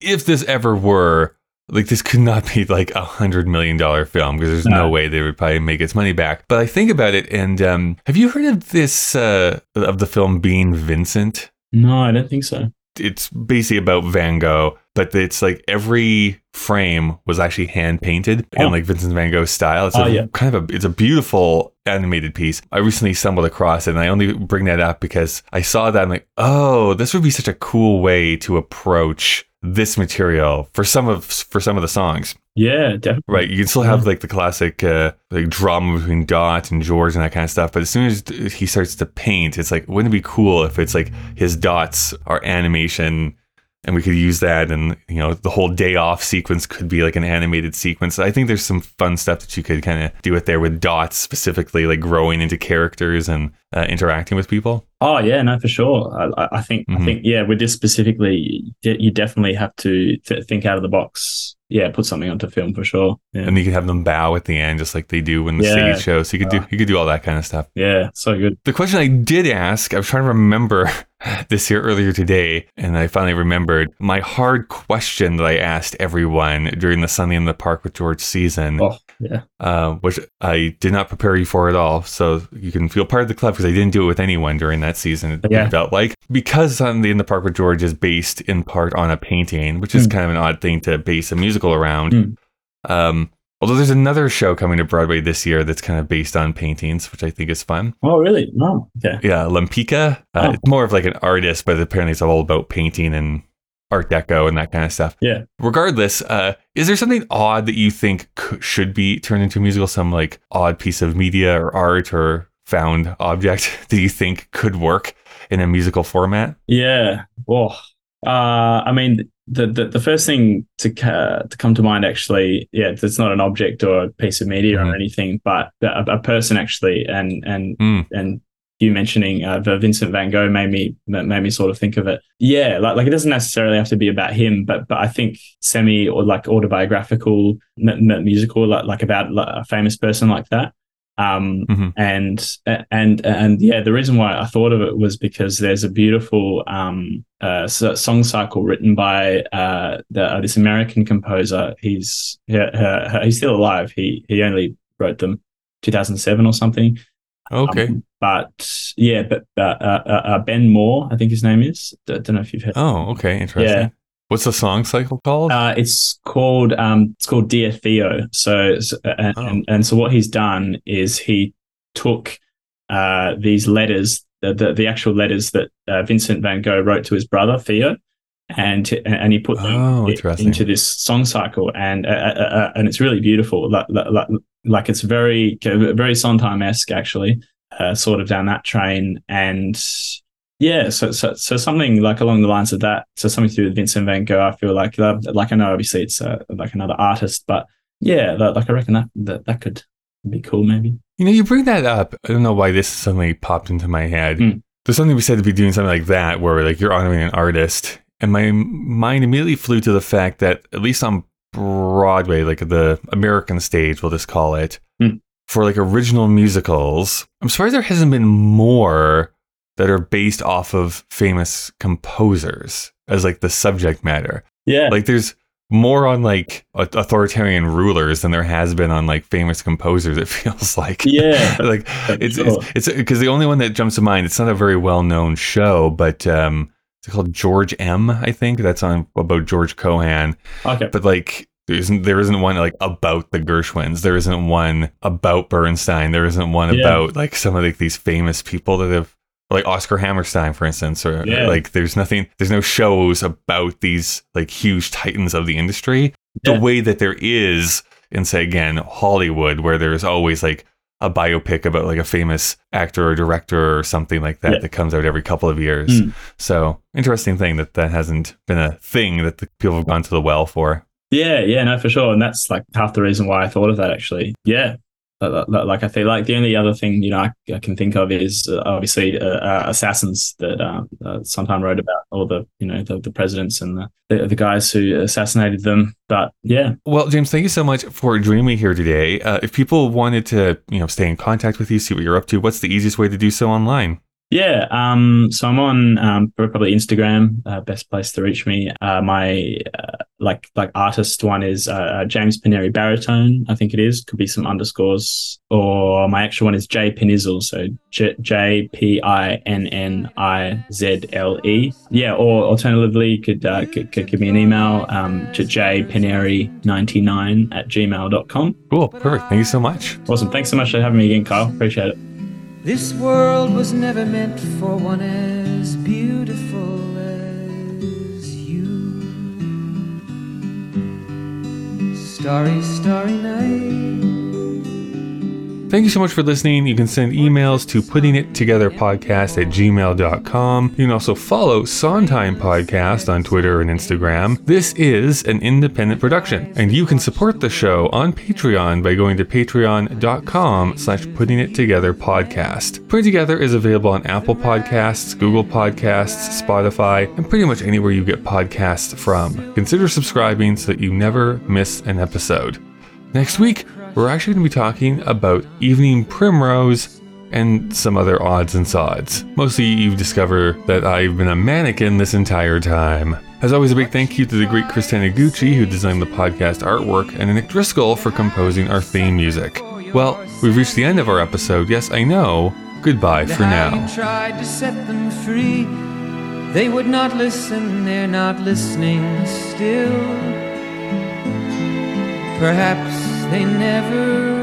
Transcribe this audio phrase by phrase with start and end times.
[0.00, 1.36] if this ever were
[1.70, 4.88] like this could not be like a hundred million dollar film because there's no No.
[4.88, 6.44] way they would probably make its money back.
[6.48, 10.06] But I think about it, and um, have you heard of this uh, of the
[10.06, 11.50] film Being Vincent?
[11.72, 12.72] No, I don't think so.
[12.98, 18.66] It's basically about Van Gogh, but it's like every frame was actually hand painted Oh.
[18.66, 19.86] in like Vincent Van Gogh style.
[19.86, 20.26] It's Oh, a yeah.
[20.32, 22.60] kind of a it's a beautiful animated piece.
[22.72, 26.02] I recently stumbled across it, and I only bring that up because I saw that.
[26.02, 30.84] I'm like, oh, this would be such a cool way to approach this material for
[30.84, 32.34] some of for some of the songs.
[32.56, 33.34] Yeah, definitely.
[33.34, 37.14] Right, you can still have like the classic uh, like drama between Dot and George
[37.14, 37.72] and that kind of stuff.
[37.72, 40.78] But as soon as he starts to paint, it's like, wouldn't it be cool if
[40.78, 43.36] it's like his dots are animation
[43.84, 47.02] and we could use that and you know the whole day off sequence could be
[47.02, 50.12] like an animated sequence i think there's some fun stuff that you could kind of
[50.22, 54.84] do it there with dots specifically like growing into characters and uh, interacting with people
[55.02, 56.12] Oh yeah, no, for sure.
[56.36, 57.00] I, I- think Mhm.
[57.00, 60.90] I think yeah, with this specifically, you definitely have to th- think out of the
[60.90, 61.56] box.
[61.70, 63.16] Yeah, put something onto film for sure.
[63.32, 65.56] Yeah, and you can have them bow at the end just like they do when
[65.56, 65.94] the Yeah.
[65.94, 68.10] stage show so you could do you could do all that kind of stuff yeah,
[68.12, 68.58] so good.
[68.64, 70.90] the question i did ask i was trying to remember
[71.48, 76.64] this year earlier today and i finally remembered my hard question that i asked everyone
[76.78, 80.94] during the sunday in the park with george season Oh yeah, uh, which I did
[80.94, 82.02] not prepare you for at all.
[82.04, 84.56] So you can feel part of the club because I didn't do it with anyone
[84.56, 85.42] during that season.
[85.44, 89.10] It felt like because Sunday in the Park with George is based in part on
[89.10, 90.10] a painting, which is Mm.
[90.10, 92.12] kind of an odd thing to base a musical around.
[92.14, 92.36] Mm.
[92.90, 96.52] Um, although there's another show coming to Broadway this year that's kind of based on
[96.52, 97.94] paintings, which I think is fun.
[98.02, 98.50] oh really?
[98.54, 99.18] No, okay.
[99.26, 100.18] Yeah, Lempicka.
[100.34, 100.50] Uh, Oh.
[100.52, 103.42] It's more of like an artist, but apparently it's all about painting and
[103.92, 105.16] Art Deco and that kind of stuff.
[105.20, 105.42] Yeah.
[105.58, 109.62] Regardless, uh, is there something odd that you think c- should be turned into a
[109.62, 109.88] musical?
[109.88, 114.76] Some like odd piece of media or art or found object that you think could
[114.76, 115.14] work
[115.50, 116.54] in a musical format?
[116.68, 117.24] Yeah.
[117.48, 117.76] Oh,
[118.24, 118.30] uh,
[118.86, 122.90] I mean, the, the the first thing to ca- to come to mind actually, yeah,
[122.90, 124.86] it's not an object or a piece of media Mhm.
[124.86, 128.06] or anything, but a, a person actually, and and Mm.
[128.12, 128.40] and
[128.78, 132.20] you mentioning uh, Vincent Van Gogh made me made me sort of think of it.
[132.38, 135.36] Yeah, like like it doesn't necessarily have to be about him, but but I think
[135.60, 140.48] semi or like autobiographical m- m- musical, like like about like, a famous person like
[140.50, 140.72] that.
[141.20, 141.92] Um, Mhm.
[141.96, 142.38] and
[142.90, 146.62] and and yeah, the reason why I thought of it was because there's a beautiful
[146.66, 151.74] um, uh, song cycle written by uh, the, uh, this American composer.
[151.80, 153.92] He's uh, he's still alive.
[153.92, 155.40] He he only wrote them
[155.82, 156.98] 2007 or something.
[157.52, 157.86] Okay.
[157.88, 161.94] Um, but yeah, but uh, uh, uh, Ben Moore, I think his name is.
[162.08, 162.74] I don't know if you've heard.
[162.76, 163.40] oh, okay.
[163.40, 163.78] Interesting.
[163.80, 163.88] Yeah.
[164.30, 165.50] What's the song cycle called?
[165.50, 168.28] Uh, it's called um, it's called Dear Theo.
[168.30, 169.44] So, so and, Oh.
[169.44, 171.52] and and so what he's done is he
[171.96, 172.38] took
[172.88, 177.16] uh, these letters, the, the the actual letters that uh, Vincent Van Gogh wrote to
[177.16, 177.96] his brother Theo,
[178.56, 180.06] and and he put them Oh,
[180.38, 183.68] into this song cycle, and uh, uh, uh, and it's really beautiful.
[183.68, 184.28] Like like,
[184.64, 187.42] like it's very very Sondheim esque actually,
[187.80, 189.74] uh, sort of down that train, and
[190.60, 193.06] yeah, so, so so something like along the lines of that.
[193.16, 194.46] So something to do with Vincent Van Gogh.
[194.46, 197.66] I feel like like I know obviously it's uh, like another artist, but
[198.00, 199.82] yeah, that, like I reckon that, that that could
[200.28, 200.96] be cool maybe.
[201.18, 202.14] You know, you bring that up.
[202.24, 204.38] I don't know why this suddenly popped into my head.
[204.38, 204.62] Mm.
[204.84, 207.30] There's something we said to be doing something like that, where like you're honoring an
[207.30, 212.60] artist, and my mind immediately flew to the fact that at least on Broadway, like
[212.60, 215.20] the American stage, we'll just call it, Mm.
[215.48, 219.32] for like original musicals, I'm surprised there hasn't been more
[219.80, 224.44] that are based off of famous composers as like the subject matter.
[224.66, 225.34] Yeah, Like there's
[225.70, 230.18] more on like authoritarian rulers than there has been on like famous composers.
[230.18, 232.58] It feels like yeah, like it's sure.
[232.74, 234.26] it's because the only one that jumps to mind.
[234.26, 236.70] It's not a very well known show, but um,
[237.02, 238.10] it's called George M.
[238.10, 240.36] I think that's on about George Cohan.
[240.66, 244.02] okay, But like there isn't there isn't one like about the Gershwins.
[244.02, 246.10] There isn't one about Bernstein.
[246.12, 246.80] There isn't one Yeah.
[246.86, 249.16] about like some of like these famous people that have
[249.50, 251.46] like Oscar Hammerstein, for instance, or Yeah.
[251.46, 252.26] like there's nothing.
[252.38, 256.14] There's no shows about these like huge titans of the industry.
[256.44, 256.54] Yeah.
[256.54, 257.82] The way that there is
[258.12, 260.64] in say again Hollywood, where there's always like
[261.02, 264.58] a biopic about like a famous actor or director or something like that Yeah.
[264.58, 266.02] that comes out every couple of years.
[266.02, 266.12] Mm.
[266.38, 270.10] So interesting thing that that hasn't been a thing that the people have gone to
[270.10, 270.84] the well for.
[271.10, 273.76] yeah, yeah, no, for sure, and that's like half the reason why I thought of
[273.78, 274.34] that actually.
[274.44, 274.76] Yeah.
[275.20, 277.76] Like- Like like I feel like the only other thing you know I, I can
[277.76, 282.26] think of is uh, obviously uh, uh, assassins that uh, uh, Sondheim wrote about all
[282.26, 285.94] the you know the, the presidents and the, the the guys who assassinated them.
[286.08, 289.20] But yeah, Well, James, thank you so much for joining me here today.
[289.20, 292.16] Uh, if people wanted to, you know, stay in contact with you, see what you're
[292.16, 294.00] up to, what's the easiest way to do so online?
[294.30, 298.70] Yeah, um, so I'm on um, probably Instagram, uh, best place to reach me.
[298.80, 303.80] Uh, my uh, like like artist one is uh, James Pinneri Baritone, I think it
[303.80, 304.04] is.
[304.04, 309.02] Could be some underscores, or my actual one is J Pinnizle, so J J P
[309.02, 311.72] I N N I Z L E.
[311.90, 317.52] Yeah, or alternatively, you could, uh, could could give me an email um, to jpineri99
[317.52, 318.56] at gmail.com.
[318.70, 319.28] Cool, perfect.
[319.28, 319.98] Thank you so much.
[320.08, 320.30] Awesome.
[320.30, 321.48] Thanks so much for having me again, Kyle.
[321.48, 322.09] Appreciate it.
[322.62, 329.00] This world was never meant for one as beautiful as you.
[331.96, 333.79] starry, starry night.
[335.70, 336.66] Thank you so much for listening.
[336.66, 340.70] You can send emails to puttingittogetherpodcast at gmail.com.
[340.70, 344.44] You can also follow Sondheim Podcast on Twitter and Instagram.
[344.44, 349.16] This is an independent production, and you can support the show on Patreon by going
[349.18, 352.88] to patreon.com slash putting it together podcast.
[352.88, 358.04] Putting Together is available on Apple Podcasts, Google Podcasts, Spotify, and pretty much anywhere you
[358.04, 359.54] get podcasts from.
[359.54, 362.58] Consider subscribing so that you never miss an episode.
[363.14, 367.00] Next week, we're actually going to be talking about Evening Primrose
[367.32, 369.24] and some other odds and sods.
[369.36, 373.16] Mostly, you've discovered that I've been a mannequin this entire time.
[373.42, 376.62] As always, a big thank you to the great Chris Taniguchi, who designed the podcast
[376.62, 379.60] artwork, and Nick Driscoll for composing our theme music.
[379.94, 381.68] Well, we've reached the end of our episode.
[381.68, 382.54] Yes, I know.
[382.82, 383.86] Goodbye for now.
[383.94, 385.64] Tried to set them free,
[386.52, 389.90] they would not listen, they're not listening still.
[392.38, 394.39] Perhaps they never.